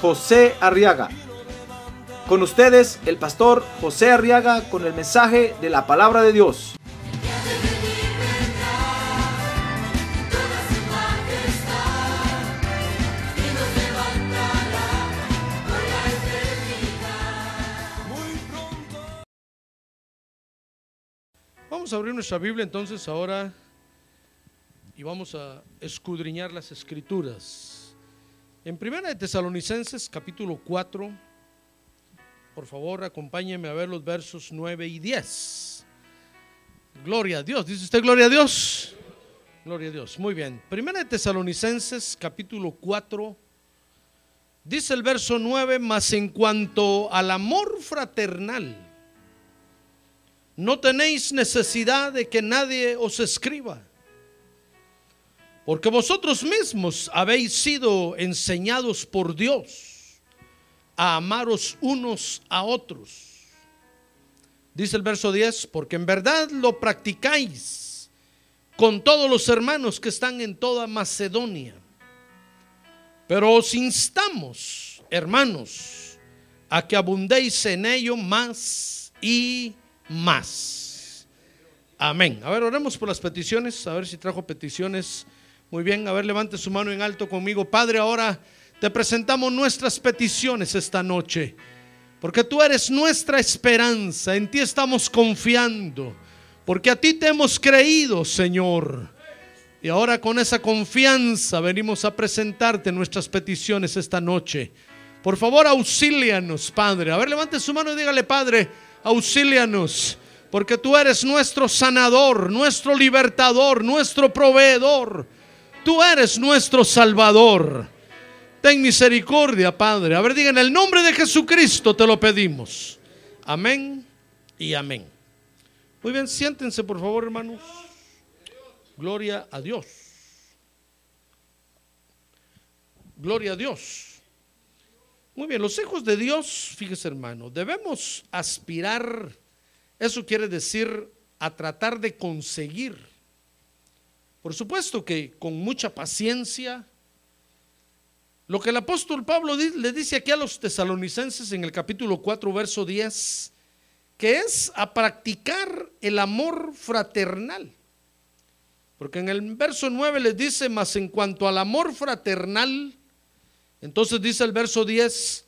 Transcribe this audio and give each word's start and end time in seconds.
José 0.00 0.54
Arriaga. 0.60 1.08
Con 2.28 2.42
ustedes, 2.42 2.98
el 3.06 3.16
pastor 3.18 3.64
José 3.80 4.10
Arriaga 4.10 4.68
con 4.68 4.84
el 4.84 4.92
mensaje 4.92 5.54
de 5.60 5.70
la 5.70 5.86
palabra 5.86 6.22
de 6.22 6.32
Dios. 6.32 6.76
Vamos 21.70 21.92
a 21.92 21.96
abrir 21.96 22.14
nuestra 22.14 22.38
Biblia 22.38 22.64
entonces 22.64 23.06
ahora 23.06 23.52
y 24.96 25.02
vamos 25.02 25.34
a 25.34 25.62
escudriñar 25.80 26.52
las 26.52 26.72
escrituras. 26.72 27.85
En 28.66 28.76
Primera 28.76 29.06
de 29.06 29.14
Tesalonicenses 29.14 30.08
capítulo 30.10 30.60
4, 30.64 31.16
por 32.52 32.66
favor 32.66 33.04
acompáñeme 33.04 33.68
a 33.68 33.72
ver 33.72 33.88
los 33.88 34.02
versos 34.02 34.50
9 34.50 34.88
y 34.88 34.98
10. 34.98 35.86
Gloria 37.04 37.38
a 37.38 37.42
Dios, 37.44 37.64
dice 37.64 37.84
usted 37.84 38.02
gloria 38.02 38.26
a 38.26 38.28
Dios. 38.28 38.96
Gloria 39.64 39.90
a 39.90 39.92
Dios, 39.92 40.18
muy 40.18 40.34
bien. 40.34 40.60
Primera 40.68 40.98
de 40.98 41.04
Tesalonicenses 41.04 42.16
capítulo 42.18 42.72
4, 42.72 43.36
dice 44.64 44.94
el 44.94 45.04
verso 45.04 45.38
9, 45.38 45.78
mas 45.78 46.12
en 46.12 46.30
cuanto 46.30 47.08
al 47.12 47.30
amor 47.30 47.80
fraternal, 47.80 48.76
no 50.56 50.80
tenéis 50.80 51.32
necesidad 51.32 52.12
de 52.12 52.28
que 52.28 52.42
nadie 52.42 52.96
os 52.96 53.20
escriba, 53.20 53.85
porque 55.66 55.90
vosotros 55.90 56.44
mismos 56.44 57.10
habéis 57.12 57.52
sido 57.52 58.16
enseñados 58.16 59.04
por 59.04 59.34
Dios 59.34 60.22
a 60.96 61.16
amaros 61.16 61.76
unos 61.80 62.40
a 62.48 62.62
otros. 62.62 63.50
Dice 64.74 64.96
el 64.96 65.02
verso 65.02 65.32
10, 65.32 65.66
porque 65.66 65.96
en 65.96 66.06
verdad 66.06 66.50
lo 66.52 66.78
practicáis 66.78 68.10
con 68.76 69.02
todos 69.02 69.28
los 69.28 69.48
hermanos 69.48 69.98
que 69.98 70.08
están 70.08 70.40
en 70.40 70.54
toda 70.54 70.86
Macedonia. 70.86 71.74
Pero 73.26 73.52
os 73.52 73.74
instamos, 73.74 75.02
hermanos, 75.10 76.16
a 76.68 76.86
que 76.86 76.94
abundéis 76.94 77.66
en 77.66 77.86
ello 77.86 78.16
más 78.16 79.12
y 79.20 79.74
más. 80.08 81.26
Amén. 81.98 82.40
A 82.44 82.50
ver, 82.50 82.62
oremos 82.62 82.96
por 82.96 83.08
las 83.08 83.18
peticiones, 83.18 83.84
a 83.88 83.94
ver 83.94 84.06
si 84.06 84.16
trajo 84.16 84.46
peticiones. 84.46 85.26
Muy 85.68 85.82
bien, 85.82 86.06
a 86.06 86.12
ver, 86.12 86.24
levante 86.24 86.56
su 86.56 86.70
mano 86.70 86.92
en 86.92 87.02
alto 87.02 87.28
conmigo. 87.28 87.64
Padre, 87.64 87.98
ahora 87.98 88.38
te 88.80 88.88
presentamos 88.88 89.52
nuestras 89.52 89.98
peticiones 89.98 90.76
esta 90.76 91.02
noche, 91.02 91.56
porque 92.20 92.44
tú 92.44 92.62
eres 92.62 92.88
nuestra 92.88 93.40
esperanza, 93.40 94.36
en 94.36 94.48
ti 94.48 94.60
estamos 94.60 95.10
confiando, 95.10 96.14
porque 96.64 96.88
a 96.88 96.94
ti 96.94 97.14
te 97.14 97.26
hemos 97.26 97.58
creído, 97.58 98.24
Señor. 98.24 99.10
Y 99.82 99.88
ahora 99.88 100.20
con 100.20 100.38
esa 100.38 100.60
confianza 100.60 101.58
venimos 101.58 102.04
a 102.04 102.14
presentarte 102.14 102.92
nuestras 102.92 103.28
peticiones 103.28 103.96
esta 103.96 104.20
noche. 104.20 104.70
Por 105.20 105.36
favor, 105.36 105.66
auxílianos, 105.66 106.70
Padre. 106.70 107.10
A 107.10 107.16
ver, 107.16 107.28
levante 107.28 107.58
su 107.58 107.74
mano 107.74 107.92
y 107.92 107.96
dígale, 107.96 108.22
Padre, 108.22 108.68
auxílianos, 109.02 110.16
porque 110.48 110.78
tú 110.78 110.96
eres 110.96 111.24
nuestro 111.24 111.68
sanador, 111.68 112.52
nuestro 112.52 112.94
libertador, 112.94 113.82
nuestro 113.82 114.32
proveedor. 114.32 115.26
Tú 115.86 116.02
eres 116.02 116.36
nuestro 116.36 116.82
salvador. 116.82 117.86
Ten 118.60 118.82
misericordia, 118.82 119.70
Padre. 119.70 120.16
A 120.16 120.20
ver, 120.20 120.34
diga 120.34 120.50
en 120.50 120.58
el 120.58 120.72
nombre 120.72 121.00
de 121.00 121.12
Jesucristo 121.12 121.94
te 121.94 122.04
lo 122.04 122.18
pedimos. 122.18 122.98
Amén 123.44 124.04
y 124.58 124.74
amén. 124.74 125.06
Muy 126.02 126.12
bien, 126.12 126.26
siéntense 126.26 126.82
por 126.82 126.98
favor, 126.98 127.22
hermanos. 127.22 127.62
Gloria 128.96 129.46
a 129.48 129.60
Dios. 129.60 129.86
Gloria 133.16 133.52
a 133.52 133.56
Dios. 133.56 134.20
Muy 135.36 135.46
bien, 135.46 135.62
los 135.62 135.78
hijos 135.78 136.04
de 136.04 136.16
Dios, 136.16 136.74
fíjese 136.74 137.06
hermano, 137.06 137.48
debemos 137.48 138.24
aspirar, 138.32 139.30
eso 140.00 140.26
quiere 140.26 140.48
decir 140.48 141.08
a 141.38 141.54
tratar 141.54 142.00
de 142.00 142.16
conseguir. 142.16 143.15
Por 144.46 144.54
supuesto 144.54 145.04
que 145.04 145.32
con 145.40 145.56
mucha 145.56 145.92
paciencia, 145.92 146.86
lo 148.46 148.60
que 148.60 148.70
el 148.70 148.76
apóstol 148.76 149.24
Pablo 149.24 149.56
le 149.56 149.90
dice 149.90 150.14
aquí 150.14 150.30
a 150.30 150.36
los 150.36 150.60
tesalonicenses 150.60 151.50
en 151.50 151.64
el 151.64 151.72
capítulo 151.72 152.22
4, 152.22 152.52
verso 152.52 152.84
10, 152.84 153.52
que 154.16 154.38
es 154.38 154.70
a 154.76 154.94
practicar 154.94 155.90
el 156.00 156.20
amor 156.20 156.72
fraternal. 156.74 157.74
Porque 158.98 159.18
en 159.18 159.30
el 159.30 159.56
verso 159.56 159.90
9 159.90 160.20
les 160.20 160.36
dice, 160.36 160.68
más 160.68 160.94
en 160.94 161.08
cuanto 161.08 161.48
al 161.48 161.58
amor 161.58 161.92
fraternal, 161.92 162.94
entonces 163.80 164.22
dice 164.22 164.44
el 164.44 164.52
verso 164.52 164.84
10, 164.84 165.44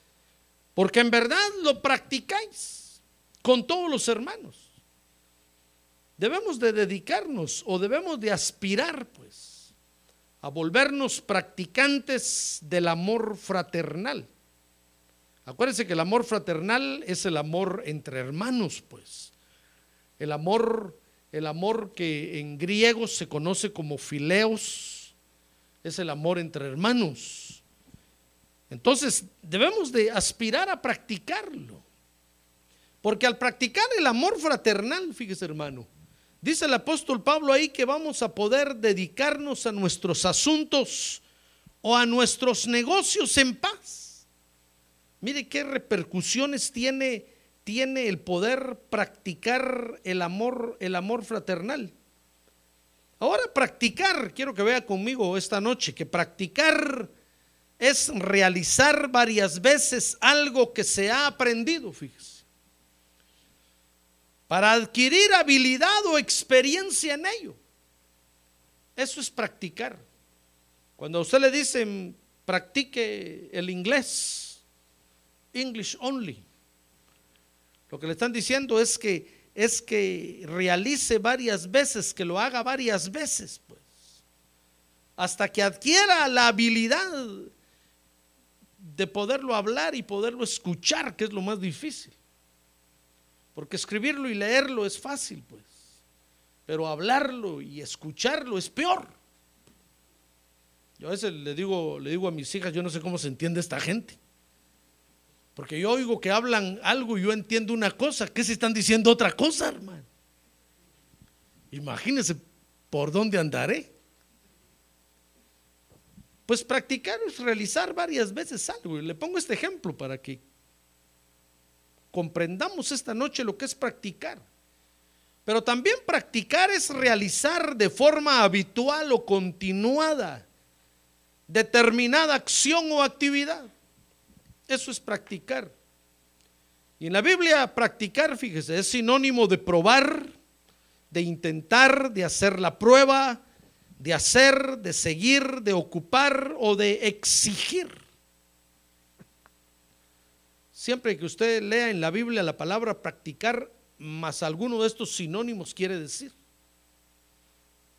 porque 0.75 0.99
en 0.99 1.13
verdad 1.13 1.49
lo 1.63 1.81
practicáis 1.81 3.01
con 3.43 3.65
todos 3.65 3.89
los 3.89 4.09
hermanos. 4.09 4.68
Debemos 6.19 6.59
de 6.59 6.73
dedicarnos 6.73 7.63
o 7.65 7.79
debemos 7.79 8.19
de 8.19 8.33
aspirar 8.33 9.07
pues 9.07 9.73
a 10.41 10.49
volvernos 10.49 11.21
practicantes 11.21 12.59
del 12.63 12.89
amor 12.89 13.37
fraternal. 13.37 14.27
Acuérdense 15.45 15.87
que 15.87 15.95
el 15.95 16.01
amor 16.01 16.25
fraternal 16.25 17.03
es 17.07 17.25
el 17.25 17.37
amor 17.37 17.83
entre 17.87 18.19
hermanos 18.19 18.83
pues. 18.87 19.33
El 20.19 20.33
amor 20.33 20.99
el 21.31 21.47
amor 21.47 21.93
que 21.95 22.41
en 22.41 22.57
griego 22.59 23.07
se 23.07 23.29
conoce 23.29 23.73
como 23.73 23.99
fileos 23.99 25.15
es 25.85 25.99
el 25.99 26.11
amor 26.11 26.39
entre 26.39 26.67
hermanos. 26.67 27.63
Entonces 28.71 29.25
debemos 29.43 29.93
de 29.93 30.11
aspirar 30.11 30.69
a 30.69 30.81
practicarlo. 30.81 31.83
Porque 33.01 33.27
al 33.27 33.39
practicar 33.39 33.85
el 33.97 34.07
amor 34.07 34.39
fraternal, 34.41 35.15
fíjese 35.15 35.45
hermano, 35.45 35.87
dice 36.41 36.67
el 36.67 36.75
apóstol 36.75 37.23
Pablo 37.23 37.53
ahí 37.53 37.69
que 37.69 37.85
vamos 37.85 38.23
a 38.23 38.35
poder 38.35 38.77
dedicarnos 38.77 39.67
a 39.67 39.73
nuestros 39.73 40.25
asuntos 40.25 41.23
o 41.81 41.97
a 41.97 42.07
nuestros 42.07 42.67
negocios 42.67 43.37
en 43.39 43.57
paz. 43.57 44.27
Mire 45.21 45.49
qué 45.49 45.65
repercusiones 45.65 46.73
tiene, 46.73 47.27
tiene 47.65 48.09
el 48.09 48.19
poder 48.19 48.79
practicar 48.89 50.01
el 50.05 50.23
amor, 50.23 50.77
el 50.81 50.95
amor 50.95 51.25
fraternal. 51.25 51.93
Ahora 53.21 53.43
practicar, 53.53 54.33
quiero 54.33 54.55
que 54.55 54.63
vea 54.63 54.87
conmigo 54.87 55.37
esta 55.37 55.61
noche, 55.61 55.93
que 55.93 56.07
practicar 56.07 57.11
es 57.79 58.09
realizar 58.15 59.09
varias 59.09 59.61
veces 59.61 60.17
algo 60.21 60.73
que 60.73 60.85
se 60.85 61.11
ha 61.11 61.27
aprendido, 61.27 61.93
fíjese. 61.93 62.38
Para 64.49 64.73
adquirir 64.73 65.33
habilidad 65.35 66.07
o 66.07 66.19
experiencia 66.19 67.15
en 67.15 67.27
ello. 67.27 67.55
Eso 68.97 69.21
es 69.21 69.31
practicar. 69.31 69.99
Cuando 70.97 71.19
a 71.19 71.23
usted 71.23 71.39
le 71.39 71.51
dicen 71.51 72.17
practique 72.45 73.51
el 73.53 73.71
inglés, 73.71 74.61
English 75.53 75.97
only, 76.01 76.43
lo 77.91 78.01
que 78.01 78.07
le 78.07 78.13
están 78.13 78.33
diciendo 78.33 78.81
es 78.81 78.99
que 78.99 79.39
es 79.55 79.83
que 79.83 80.45
realice 80.47 81.19
varias 81.19 81.69
veces, 81.69 82.15
que 82.15 82.25
lo 82.25 82.39
haga 82.39 82.63
varias 82.63 83.11
veces, 83.11 83.61
pues, 83.67 83.81
hasta 85.17 85.49
que 85.49 85.63
adquiera 85.63 86.29
la 86.29 86.47
habilidad 86.47 87.11
de 88.79 89.07
poderlo 89.09 89.57
hablar 89.57 89.97
y 89.97 90.03
poderlo 90.05 90.45
escuchar, 90.45 91.17
que 91.17 91.25
es 91.25 91.33
lo 91.33 91.41
más 91.41 91.61
difícil. 91.61 92.15
Porque 93.59 93.75
escribirlo 93.75 94.31
y 94.31 94.35
leerlo 94.35 94.87
es 94.87 95.01
fácil, 95.01 95.43
pues. 95.43 95.65
Pero 96.65 96.87
hablarlo 96.87 97.61
y 97.61 97.81
escucharlo 97.81 98.57
es 98.57 98.71
peor. 98.71 99.09
Yo 100.97 101.09
a 101.09 101.11
veces 101.11 101.33
le 101.33 101.57
digo, 101.57 101.99
le 101.99 102.11
digo 102.11 102.29
a 102.29 102.31
mis 102.31 102.55
hijas, 102.55 102.73
yo 102.73 102.85
no 102.85 102.89
sé 102.89 103.01
cómo 103.01 103.19
se 103.19 103.27
entiende 103.27 103.59
esta 103.59 103.81
gente. 103.81 104.17
Porque 105.55 105.81
yo 105.81 105.91
oigo 105.91 106.21
que 106.21 106.31
hablan 106.31 106.79
algo 106.85 107.19
y 107.19 107.23
yo 107.23 107.33
entiendo 107.33 107.73
una 107.73 107.91
cosa, 107.91 108.29
que 108.29 108.45
se 108.45 108.53
están 108.53 108.73
diciendo 108.73 109.11
otra 109.11 109.33
cosa, 109.33 109.71
hermano. 109.71 110.05
Imagínense 111.73 112.37
por 112.89 113.11
dónde 113.11 113.39
andaré. 113.39 113.93
Pues 116.47 116.63
practicar 116.63 117.19
es 117.27 117.41
realizar 117.41 117.93
varias 117.93 118.33
veces 118.33 118.71
algo. 118.71 119.01
Y 119.01 119.03
le 119.03 119.17
pongo 119.17 119.37
este 119.37 119.55
ejemplo 119.55 119.97
para 119.97 120.17
que 120.17 120.48
comprendamos 122.11 122.93
esta 122.93 123.15
noche 123.15 123.45
lo 123.45 123.57
que 123.57 123.65
es 123.65 123.75
practicar. 123.75 124.39
Pero 125.45 125.63
también 125.63 125.97
practicar 126.07 126.71
es 126.71 126.91
realizar 126.91 127.77
de 127.77 127.89
forma 127.89 128.43
habitual 128.43 129.13
o 129.13 129.25
continuada 129.25 130.49
determinada 131.49 132.35
acción 132.35 132.93
o 132.93 133.03
actividad. 133.03 133.65
Eso 134.69 134.91
es 134.91 135.01
practicar. 135.01 135.73
Y 137.01 137.07
en 137.07 137.15
la 137.15 137.23
Biblia 137.23 137.75
practicar, 137.75 138.37
fíjese, 138.37 138.79
es 138.79 138.89
sinónimo 138.89 139.47
de 139.47 139.57
probar, 139.57 140.27
de 141.11 141.23
intentar, 141.23 142.13
de 142.13 142.25
hacer 142.25 142.61
la 142.61 142.79
prueba, 142.79 143.41
de 143.99 144.13
hacer, 144.15 144.79
de 144.79 144.93
seguir, 144.93 145.63
de 145.63 145.73
ocupar 145.73 146.55
o 146.59 146.77
de 146.77 147.09
exigir. 147.09 147.89
Siempre 150.79 151.19
que 151.19 151.25
usted 151.25 151.61
lea 151.61 151.91
en 151.91 152.01
la 152.01 152.13
Biblia 152.13 152.41
la 152.41 152.57
palabra 152.57 153.03
practicar, 153.03 153.69
más 153.99 154.45
alguno 154.45 154.81
de 154.81 154.87
estos 154.87 155.11
sinónimos 155.11 155.75
quiere 155.75 155.99
decir. 155.99 156.33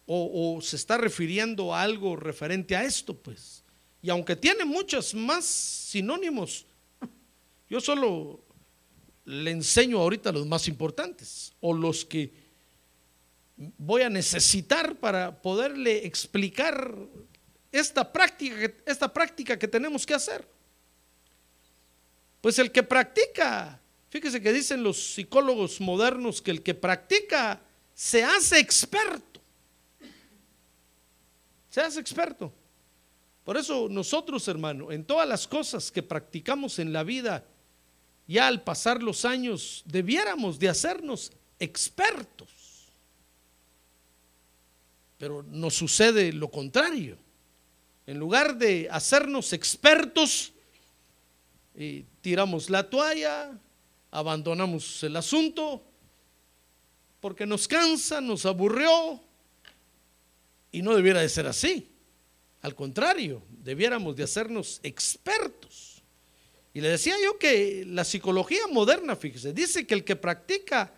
O, 0.06 0.62
se 0.62 0.78
está 0.78 0.98
refiriendo 0.98 1.76
a 1.76 1.82
algo 1.82 2.16
referente 2.16 2.78
a 2.78 2.86
esto, 2.86 3.14
pues. 3.14 3.66
Y 4.02 4.10
aunque 4.10 4.38
tiene 4.38 4.64
muchos 4.64 5.14
más 5.14 5.44
sinónimos, 5.44 6.66
yo 7.70 7.82
solo 7.82 8.46
le 9.26 9.52
enseño 9.52 10.00
ahorita 10.00 10.32
los 10.32 10.48
más 10.48 10.70
importantes 10.70 11.52
o 11.60 11.74
los 11.74 12.06
que 12.06 12.32
voy 13.78 14.04
a 14.04 14.10
necesitar 14.10 14.96
para 14.96 15.42
poderle 15.42 16.06
explicar 16.06 16.96
esta 17.74 18.10
práctica, 18.10 18.72
esta 18.86 19.14
práctica 19.14 19.60
que 19.60 19.68
tenemos 19.68 20.06
que 20.06 20.14
hacer. 20.14 20.59
Pues 22.42 22.58
el 22.60 22.72
que 22.72 22.84
practica, 22.84 23.80
fíjese 24.10 24.42
que 24.42 24.54
dicen 24.54 24.84
los 24.84 25.14
psicólogos 25.14 25.82
modernos 25.82 26.42
que 26.42 26.52
el 26.52 26.64
que 26.64 26.74
practica 26.74 27.62
se 27.94 28.24
hace 28.24 28.60
experto. 28.60 29.42
Se 31.70 31.82
hace 31.82 32.00
experto. 32.00 32.54
Por 33.44 33.58
eso 33.58 33.88
nosotros, 33.90 34.48
hermano, 34.48 34.92
en 34.92 35.04
todas 35.04 35.28
las 35.28 35.48
cosas 35.48 35.92
que 35.92 36.04
practicamos 36.04 36.80
en 36.80 36.94
la 36.94 37.04
vida, 37.04 37.46
ya 38.28 38.48
al 38.48 38.64
pasar 38.64 39.02
los 39.02 39.26
años, 39.26 39.84
debiéramos 39.86 40.60
de 40.60 40.70
hacernos 40.70 41.32
expertos. 41.60 42.48
Pero 45.18 45.44
nos 45.44 45.74
sucede 45.74 46.32
lo 46.32 46.50
contrario. 46.50 47.18
En 48.06 48.18
lugar 48.18 48.58
de 48.58 48.88
hacernos 48.90 49.52
expertos, 49.52 50.54
eh, 51.82 52.04
tiramos 52.20 52.70
la 52.70 52.90
toalla, 52.90 53.58
abandonamos 54.12 55.02
el 55.04 55.16
asunto, 55.16 55.82
porque 57.22 57.46
nos 57.46 57.70
cansa, 57.70 58.20
nos 58.20 58.46
aburrió, 58.46 59.22
y 60.74 60.82
no 60.82 60.94
debiera 60.94 61.22
de 61.22 61.30
ser 61.30 61.48
así. 61.48 61.88
Al 62.62 62.76
contrario, 62.76 63.42
debiéramos 63.64 64.14
de 64.18 64.24
hacernos 64.24 64.82
expertos. 64.84 66.04
Y 66.74 66.82
le 66.82 66.90
decía 66.90 67.16
yo 67.24 67.40
que 67.40 67.86
la 67.88 68.04
psicología 68.04 68.68
moderna, 68.70 69.16
fíjese, 69.16 69.54
dice 69.54 69.88
que 69.88 69.94
el 69.94 70.04
que 70.04 70.18
practica 70.18 70.94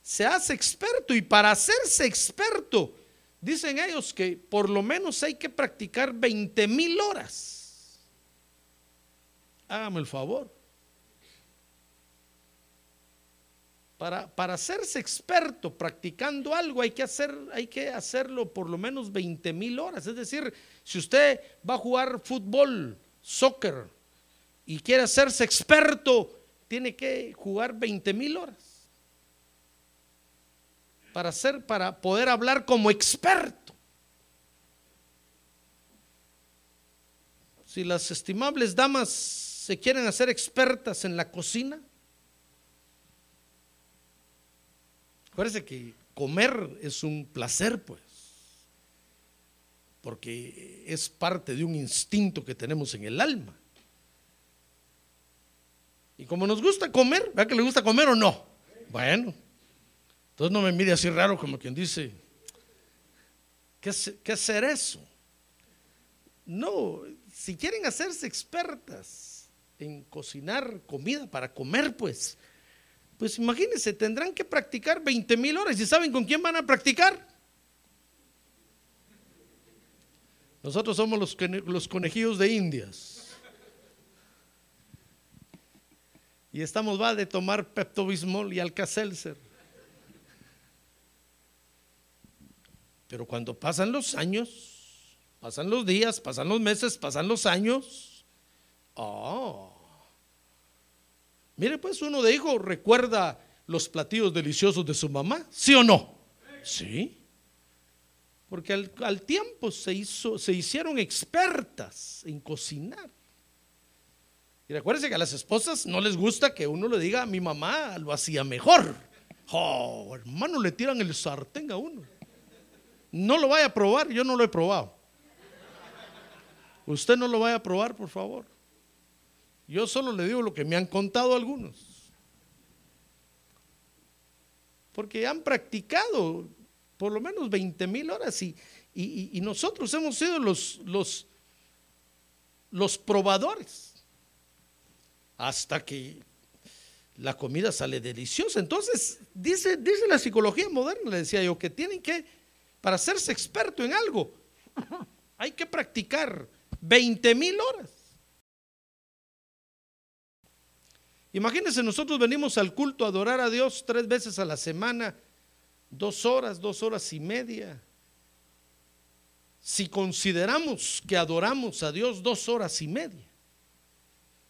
se 0.00 0.24
hace 0.24 0.54
experto 0.54 1.12
y 1.12 1.22
para 1.22 1.50
hacerse 1.50 2.06
experto, 2.06 2.94
dicen 3.40 3.80
ellos 3.80 4.14
que 4.14 4.36
por 4.36 4.70
lo 4.70 4.80
menos 4.80 5.24
hay 5.24 5.34
que 5.34 5.50
practicar 5.50 6.12
20 6.14 6.68
mil 6.68 7.00
horas. 7.00 7.59
Hágame 9.70 10.00
el 10.00 10.06
favor. 10.06 10.52
Para, 13.96 14.34
para, 14.34 14.54
hacerse 14.54 14.98
experto 14.98 15.76
practicando 15.76 16.54
algo 16.54 16.82
hay 16.82 16.90
que, 16.90 17.04
hacer, 17.04 17.32
hay 17.52 17.68
que 17.68 17.88
hacerlo 17.90 18.52
por 18.52 18.68
lo 18.68 18.76
menos 18.76 19.12
20 19.12 19.52
mil 19.52 19.78
horas. 19.78 20.08
Es 20.08 20.16
decir, 20.16 20.52
si 20.82 20.98
usted 20.98 21.40
va 21.68 21.74
a 21.74 21.78
jugar 21.78 22.20
fútbol, 22.24 22.98
soccer, 23.20 23.88
y 24.66 24.80
quiere 24.80 25.04
hacerse 25.04 25.44
experto, 25.44 26.40
tiene 26.66 26.96
que 26.96 27.32
jugar 27.34 27.78
20 27.78 28.12
mil 28.12 28.38
horas. 28.38 28.88
Para, 31.12 31.28
hacer, 31.28 31.64
para 31.64 32.00
poder 32.00 32.28
hablar 32.28 32.64
como 32.64 32.90
experto. 32.90 33.72
Si 37.64 37.84
las 37.84 38.10
estimables 38.10 38.74
damas 38.74 39.49
se 39.60 39.78
quieren 39.78 40.06
hacer 40.06 40.30
expertas 40.30 41.04
en 41.04 41.18
la 41.18 41.30
cocina, 41.30 41.78
Acuérdense 45.30 45.64
que 45.64 45.94
comer 46.14 46.78
es 46.82 47.04
un 47.04 47.24
placer, 47.24 47.82
pues, 47.82 48.00
porque 50.00 50.84
es 50.86 51.08
parte 51.08 51.54
de 51.54 51.62
un 51.62 51.74
instinto 51.74 52.44
que 52.44 52.54
tenemos 52.54 52.94
en 52.94 53.04
el 53.04 53.20
alma. 53.20 53.54
Y 56.18 56.24
como 56.24 56.46
nos 56.46 56.60
gusta 56.60 56.90
comer, 56.90 57.28
¿verdad 57.28 57.46
que 57.46 57.54
le 57.54 57.62
gusta 57.62 57.82
comer 57.82 58.08
o 58.08 58.16
no? 58.16 58.44
Bueno, 58.88 59.32
entonces 60.30 60.52
no 60.52 60.62
me 60.62 60.72
mire 60.72 60.92
así 60.92 61.08
raro 61.10 61.38
como 61.38 61.58
quien 61.58 61.74
dice, 61.74 62.10
¿qué, 63.80 63.92
qué 64.24 64.32
hacer 64.32 64.64
eso? 64.64 65.00
No, 66.44 67.02
si 67.32 67.56
quieren 67.56 67.86
hacerse 67.86 68.26
expertas 68.26 69.29
en 69.80 70.04
cocinar 70.04 70.82
comida 70.86 71.28
para 71.28 71.52
comer, 71.52 71.96
pues 71.96 72.38
pues 73.20 73.36
imagínense, 73.36 73.92
tendrán 73.92 74.32
que 74.32 74.46
practicar 74.46 75.04
20 75.04 75.36
mil 75.36 75.54
horas. 75.58 75.78
¿Y 75.78 75.84
saben 75.84 76.10
con 76.10 76.24
quién 76.24 76.40
van 76.42 76.56
a 76.56 76.64
practicar? 76.64 77.28
Nosotros 80.62 80.96
somos 80.96 81.18
los, 81.18 81.36
los 81.66 81.86
conejillos 81.86 82.38
de 82.38 82.48
indias. 82.50 83.36
Y 86.50 86.62
estamos 86.62 86.98
va 86.98 87.14
de 87.14 87.26
tomar 87.26 87.74
Pepto-Bismol 87.74 88.54
y 88.54 88.60
Alka-Seltzer. 88.60 89.36
Pero 93.06 93.26
cuando 93.26 93.52
pasan 93.52 93.92
los 93.92 94.14
años, 94.14 95.18
pasan 95.40 95.68
los 95.68 95.84
días, 95.84 96.22
pasan 96.22 96.48
los 96.48 96.58
meses, 96.58 96.96
pasan 96.96 97.28
los 97.28 97.44
años, 97.44 98.24
oh, 98.94 99.69
Mire, 101.60 101.76
pues 101.76 102.00
uno 102.00 102.22
de 102.22 102.32
hijo 102.32 102.58
recuerda 102.58 103.38
los 103.66 103.86
platillos 103.86 104.32
deliciosos 104.32 104.82
de 104.86 104.94
su 104.94 105.10
mamá, 105.10 105.46
¿sí 105.50 105.74
o 105.74 105.84
no? 105.84 106.14
Sí. 106.62 107.18
Porque 108.48 108.72
al, 108.72 109.20
tiempo 109.20 109.70
se, 109.70 109.92
hizo, 109.92 110.38
se 110.38 110.54
hicieron 110.54 110.98
expertas 110.98 112.22
en 112.24 112.40
cocinar. 112.40 113.10
Y 114.68 114.72
recuérdense 114.72 115.10
que 115.10 115.16
a 115.16 115.18
las 115.18 115.34
esposas 115.34 115.84
no 115.84 116.00
les 116.00 116.16
gusta 116.16 116.54
que 116.54 116.66
uno 116.66 116.88
le 116.88 116.98
diga, 116.98 117.26
mi 117.26 117.42
mamá 117.42 117.98
lo 117.98 118.10
hacía 118.10 118.42
mejor. 118.42 118.94
Oh, 119.50 120.16
hermano, 120.16 120.62
le 120.62 120.72
tiran 120.72 120.98
el 121.02 121.14
sartén 121.14 121.70
a 121.70 121.76
uno. 121.76 122.00
No 123.12 123.36
lo 123.36 123.48
vaya 123.48 123.66
a 123.66 123.74
probar, 123.74 124.08
yo 124.08 124.24
no 124.24 124.34
lo 124.34 124.44
he 124.44 124.48
probado. 124.48 124.94
Usted 126.86 127.18
no 127.18 127.28
lo 127.28 127.38
vaya 127.40 127.56
a 127.56 127.62
probar, 127.62 127.94
por 127.94 128.08
favor. 128.08 128.49
Yo 129.70 129.86
solo 129.86 130.10
le 130.10 130.26
digo 130.26 130.42
lo 130.42 130.52
que 130.52 130.64
me 130.64 130.74
han 130.74 130.86
contado 130.86 131.36
algunos. 131.36 132.12
Porque 134.90 135.28
han 135.28 135.42
practicado 135.42 136.48
por 136.96 137.12
lo 137.12 137.20
menos 137.20 137.48
20 137.48 137.86
mil 137.86 138.10
horas 138.10 138.42
y, 138.42 138.56
y, 138.92 139.40
nosotros 139.40 139.94
hemos 139.94 140.16
sido 140.16 140.40
los, 140.40 140.80
los, 140.84 141.28
los 142.72 142.98
probadores. 142.98 143.94
Hasta 145.36 145.84
que 145.84 146.20
la 147.18 147.36
comida 147.36 147.70
sale 147.70 148.00
deliciosa. 148.00 148.58
Entonces, 148.58 149.20
dice, 149.32 149.76
dice 149.76 150.08
la 150.08 150.18
psicología 150.18 150.68
moderna, 150.68 151.12
le 151.12 151.18
decía 151.18 151.44
yo, 151.44 151.56
que 151.56 151.70
tienen 151.70 152.02
que, 152.02 152.24
para 152.80 152.96
hacerse 152.96 153.30
experto 153.30 153.84
en 153.84 153.92
algo, 153.92 154.34
hay 155.38 155.52
que 155.52 155.64
practicar 155.64 156.48
20 156.80 157.34
mil 157.36 157.56
horas. 157.60 157.99
Imagínense, 161.32 161.82
nosotros 161.82 162.18
venimos 162.18 162.58
al 162.58 162.74
culto 162.74 163.04
a 163.04 163.08
adorar 163.08 163.40
a 163.40 163.48
Dios 163.48 163.84
tres 163.86 164.08
veces 164.08 164.38
a 164.38 164.44
la 164.44 164.56
semana, 164.56 165.16
dos 165.88 166.26
horas, 166.26 166.60
dos 166.60 166.82
horas 166.82 167.12
y 167.12 167.20
media. 167.20 167.80
Si 169.60 169.88
consideramos 169.88 171.02
que 171.06 171.16
adoramos 171.16 171.82
a 171.82 171.92
Dios 171.92 172.22
dos 172.22 172.48
horas 172.48 172.80
y 172.82 172.88
media, 172.88 173.26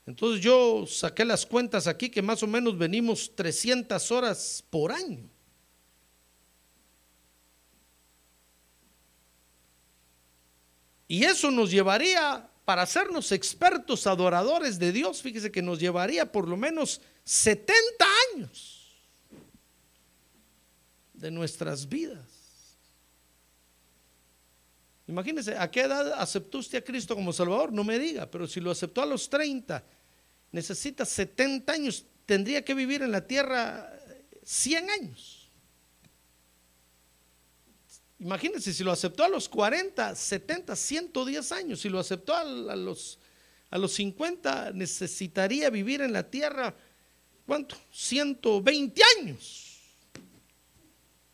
Entonces 0.07 0.43
yo 0.43 0.87
saqué 0.89 1.25
las 1.25 1.47
cuentas 1.47 1.87
aquí 1.87 2.11
que 2.11 2.21
más 2.21 2.43
o 2.43 2.47
menos 2.49 2.77
venimos 2.77 3.31
300 3.37 4.11
horas 4.11 4.65
por 4.69 4.91
año. 4.91 5.31
Y 11.07 11.23
eso 11.25 11.51
nos 11.51 11.71
llevaría, 11.71 12.50
para 12.71 12.83
hacernos 12.83 13.33
expertos 13.33 14.07
adoradores 14.07 14.79
de 14.79 14.93
Dios, 14.93 15.21
fíjese 15.21 15.51
que 15.51 15.61
nos 15.61 15.81
llevaría 15.81 16.31
por 16.31 16.47
lo 16.47 16.57
menos 16.57 17.01
70 17.25 17.75
años 18.33 18.95
de 21.13 21.33
nuestras 21.33 21.89
vidas. 21.89 22.79
Imagínese, 25.09 25.59
¿a 25.59 25.69
qué 25.69 25.81
edad 25.81 26.13
aceptó 26.13 26.59
usted 26.59 26.79
a 26.79 26.85
Cristo 26.85 27.17
como 27.17 27.33
Salvador? 27.33 27.73
No 27.73 27.83
me 27.83 27.99
diga, 27.99 28.31
pero 28.31 28.47
si 28.47 28.61
lo 28.61 28.71
aceptó 28.71 29.03
a 29.03 29.07
los 29.07 29.29
30, 29.29 29.83
necesita 30.53 31.05
70 31.05 31.73
años, 31.73 32.07
tendría 32.25 32.65
que 32.65 32.75
vivir 32.75 33.03
en 33.03 33.11
la 33.11 33.27
tierra 33.27 33.93
100 34.45 34.91
años. 34.91 35.40
Imagínense, 38.21 38.75
si 38.75 38.85
lo 38.85 38.93
aceptó 38.93 39.25
a 39.25 39.29
los 39.29 39.49
40, 39.49 40.15
70, 40.15 40.77
110 40.77 41.53
años, 41.53 41.81
si 41.81 41.89
lo 41.89 41.99
aceptó 41.99 42.37
a, 42.37 42.45
los, 42.45 43.19
a 43.71 43.79
los 43.79 43.93
50, 43.95 44.73
necesitaría 44.73 45.71
vivir 45.71 46.03
en 46.03 46.13
la 46.13 46.29
tierra, 46.29 46.75
¿cuánto? 47.47 47.77
120 47.91 49.03
años. 49.19 49.79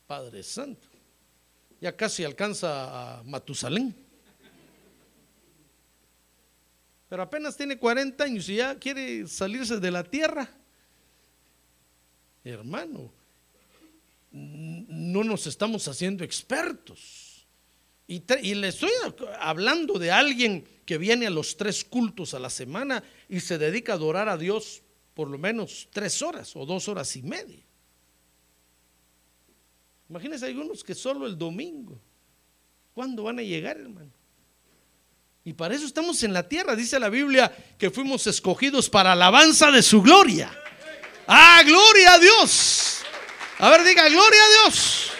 Padre 0.07 0.45
Santo. 0.45 0.87
Ya 1.81 1.97
casi 1.97 2.23
alcanza 2.23 3.19
a 3.19 3.23
Matusalén. 3.25 3.93
Pero 7.09 7.23
apenas 7.23 7.57
tiene 7.57 7.79
40 7.79 8.23
años 8.23 8.49
y 8.49 8.57
ya 8.57 8.79
quiere 8.79 9.27
salirse 9.27 9.81
de 9.81 9.91
la 9.91 10.05
tierra. 10.05 10.49
Hermano, 12.45 13.11
no 14.37 15.25
nos 15.25 15.47
estamos 15.47 15.89
haciendo 15.89 16.25
expertos. 16.25 17.47
Y, 18.09 18.21
le 18.55 18.69
estoy 18.69 18.91
hablando 19.41 19.99
de 19.99 20.13
alguien 20.13 20.65
que 20.85 20.97
viene 20.97 21.27
a 21.27 21.31
los 21.31 21.57
tres 21.57 21.85
cultos 21.85 22.35
a 22.35 22.39
la 22.39 22.51
semana 22.51 23.03
y 23.29 23.41
se 23.41 23.59
dedica 23.59 23.93
a 23.93 23.97
adorar 23.97 24.29
a 24.29 24.37
Dios 24.37 24.83
por 25.15 25.29
lo 25.29 25.39
menos 25.39 25.89
tres 25.93 26.23
horas 26.23 26.55
o 26.55 26.65
dos 26.65 26.89
horas 26.89 27.17
y 27.17 27.23
media. 27.23 27.65
Imagínense 30.09 30.47
algunos 30.47 30.85
que 30.85 30.95
solo 30.95 31.27
el 31.27 31.37
domingo. 31.37 31.99
¿Cuándo 32.95 33.25
van 33.25 33.41
a 33.41 33.43
llegar, 33.43 33.77
hermano? 33.77 34.13
Y 35.45 35.53
para 35.53 35.75
eso 35.75 35.87
estamos 35.87 36.23
en 36.23 36.33
la 36.33 36.49
tierra. 36.49 36.77
Dice 36.77 37.01
la 37.01 37.09
Biblia 37.09 37.53
que 37.77 37.91
fuimos 37.91 38.27
escogidos 38.27 38.89
para 38.89 39.13
alabanza 39.13 39.71
de 39.73 39.83
su 39.83 40.01
gloria. 40.01 40.57
Ah, 41.27 41.61
gloria 41.65 42.15
a 42.15 42.19
Dios. 42.21 42.96
A 43.59 43.71
ver, 43.71 43.85
diga, 43.85 44.09
gloria 44.09 44.41
a 44.41 44.63
Dios. 44.63 45.11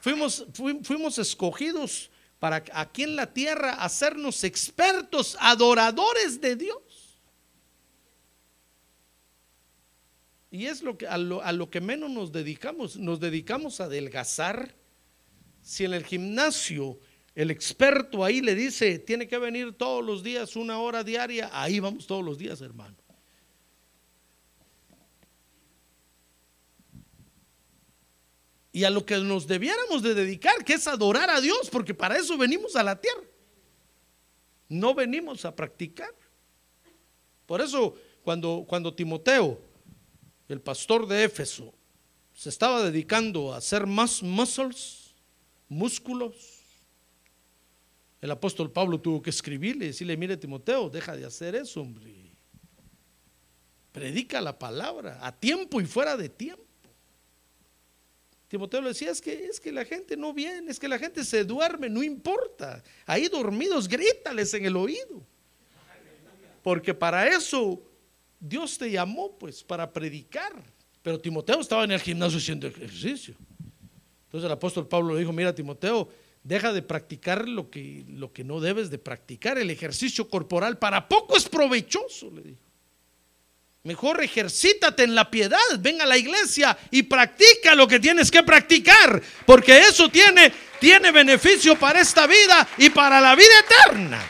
Fuimos, 0.00 0.46
fuimos 0.82 1.18
escogidos 1.18 2.10
para 2.38 2.64
aquí 2.72 3.04
en 3.04 3.14
la 3.14 3.32
tierra 3.32 3.74
hacernos 3.74 4.42
expertos, 4.42 5.36
adoradores 5.38 6.40
de 6.40 6.56
Dios. 6.56 7.20
Y 10.50 10.66
es 10.66 10.82
lo 10.82 10.98
que, 10.98 11.06
a, 11.06 11.18
lo, 11.18 11.42
a 11.42 11.52
lo 11.52 11.70
que 11.70 11.80
menos 11.80 12.10
nos 12.10 12.32
dedicamos. 12.32 12.96
Nos 12.96 13.20
dedicamos 13.20 13.80
a 13.80 13.84
adelgazar. 13.84 14.74
Si 15.62 15.84
en 15.84 15.94
el 15.94 16.04
gimnasio 16.04 16.98
el 17.34 17.50
experto 17.50 18.24
ahí 18.24 18.40
le 18.40 18.54
dice, 18.54 18.98
tiene 18.98 19.28
que 19.28 19.38
venir 19.38 19.72
todos 19.74 20.04
los 20.04 20.22
días, 20.22 20.56
una 20.56 20.78
hora 20.78 21.04
diaria, 21.04 21.50
ahí 21.52 21.80
vamos 21.80 22.06
todos 22.06 22.24
los 22.24 22.38
días, 22.38 22.60
hermano. 22.60 22.96
Y 28.72 28.84
a 28.84 28.90
lo 28.90 29.04
que 29.04 29.18
nos 29.18 29.46
debiéramos 29.46 30.02
de 30.02 30.14
dedicar, 30.14 30.64
que 30.64 30.74
es 30.74 30.88
adorar 30.88 31.28
a 31.28 31.40
Dios, 31.40 31.68
porque 31.70 31.92
para 31.92 32.16
eso 32.16 32.38
venimos 32.38 32.74
a 32.74 32.82
la 32.82 32.98
tierra. 32.98 33.22
No 34.68 34.94
venimos 34.94 35.44
a 35.44 35.54
practicar. 35.54 36.14
Por 37.44 37.60
eso 37.60 37.94
cuando, 38.22 38.64
cuando 38.66 38.94
Timoteo, 38.94 39.60
el 40.48 40.60
pastor 40.60 41.06
de 41.06 41.24
Éfeso, 41.24 41.74
se 42.34 42.48
estaba 42.48 42.82
dedicando 42.82 43.52
a 43.52 43.58
hacer 43.58 43.86
más 43.86 44.22
muscles, 44.22 45.14
músculos, 45.68 46.34
el 48.22 48.30
apóstol 48.30 48.70
Pablo 48.70 49.00
tuvo 49.00 49.20
que 49.20 49.30
escribirle 49.30 49.84
y 49.84 49.88
decirle, 49.88 50.16
mire 50.16 50.36
Timoteo, 50.36 50.88
deja 50.88 51.16
de 51.16 51.26
hacer 51.26 51.56
eso, 51.56 51.82
hombre. 51.82 52.32
Predica 53.90 54.40
la 54.40 54.58
palabra 54.58 55.18
a 55.20 55.32
tiempo 55.32 55.80
y 55.80 55.86
fuera 55.86 56.16
de 56.16 56.28
tiempo. 56.28 56.71
Timoteo 58.52 58.82
le 58.82 58.88
decía, 58.88 59.10
es 59.10 59.22
que, 59.22 59.46
es 59.46 59.58
que 59.58 59.72
la 59.72 59.82
gente 59.82 60.14
no 60.14 60.34
viene, 60.34 60.70
es 60.70 60.78
que 60.78 60.86
la 60.86 60.98
gente 60.98 61.24
se 61.24 61.42
duerme, 61.42 61.88
no 61.88 62.02
importa. 62.02 62.82
Ahí 63.06 63.26
dormidos, 63.28 63.88
grítales 63.88 64.52
en 64.52 64.66
el 64.66 64.76
oído. 64.76 65.26
Porque 66.62 66.92
para 66.92 67.26
eso 67.26 67.82
Dios 68.38 68.76
te 68.76 68.90
llamó, 68.90 69.38
pues, 69.38 69.64
para 69.64 69.90
predicar. 69.90 70.52
Pero 71.00 71.18
Timoteo 71.18 71.60
estaba 71.60 71.84
en 71.84 71.92
el 71.92 72.00
gimnasio 72.02 72.36
haciendo 72.36 72.66
ejercicio. 72.66 73.34
Entonces 74.26 74.44
el 74.44 74.52
apóstol 74.52 74.86
Pablo 74.86 75.14
le 75.14 75.20
dijo, 75.20 75.32
mira 75.32 75.54
Timoteo, 75.54 76.10
deja 76.44 76.74
de 76.74 76.82
practicar 76.82 77.48
lo 77.48 77.70
que, 77.70 78.04
lo 78.06 78.34
que 78.34 78.44
no 78.44 78.60
debes 78.60 78.90
de 78.90 78.98
practicar. 78.98 79.56
El 79.56 79.70
ejercicio 79.70 80.28
corporal 80.28 80.76
para 80.76 81.08
poco 81.08 81.38
es 81.38 81.48
provechoso, 81.48 82.30
le 82.30 82.42
dijo. 82.42 82.60
Mejor 83.84 84.22
ejercítate 84.22 85.02
en 85.02 85.14
la 85.14 85.28
piedad, 85.28 85.58
ven 85.80 86.00
a 86.00 86.06
la 86.06 86.16
iglesia 86.16 86.76
y 86.92 87.02
practica 87.02 87.74
lo 87.74 87.88
que 87.88 87.98
tienes 87.98 88.30
que 88.30 88.44
practicar, 88.44 89.20
porque 89.44 89.76
eso 89.80 90.08
tiene, 90.08 90.52
tiene 90.78 91.10
beneficio 91.10 91.76
para 91.76 92.00
esta 92.00 92.28
vida 92.28 92.68
y 92.78 92.90
para 92.90 93.20
la 93.20 93.34
vida 93.34 93.50
eterna. 93.58 94.22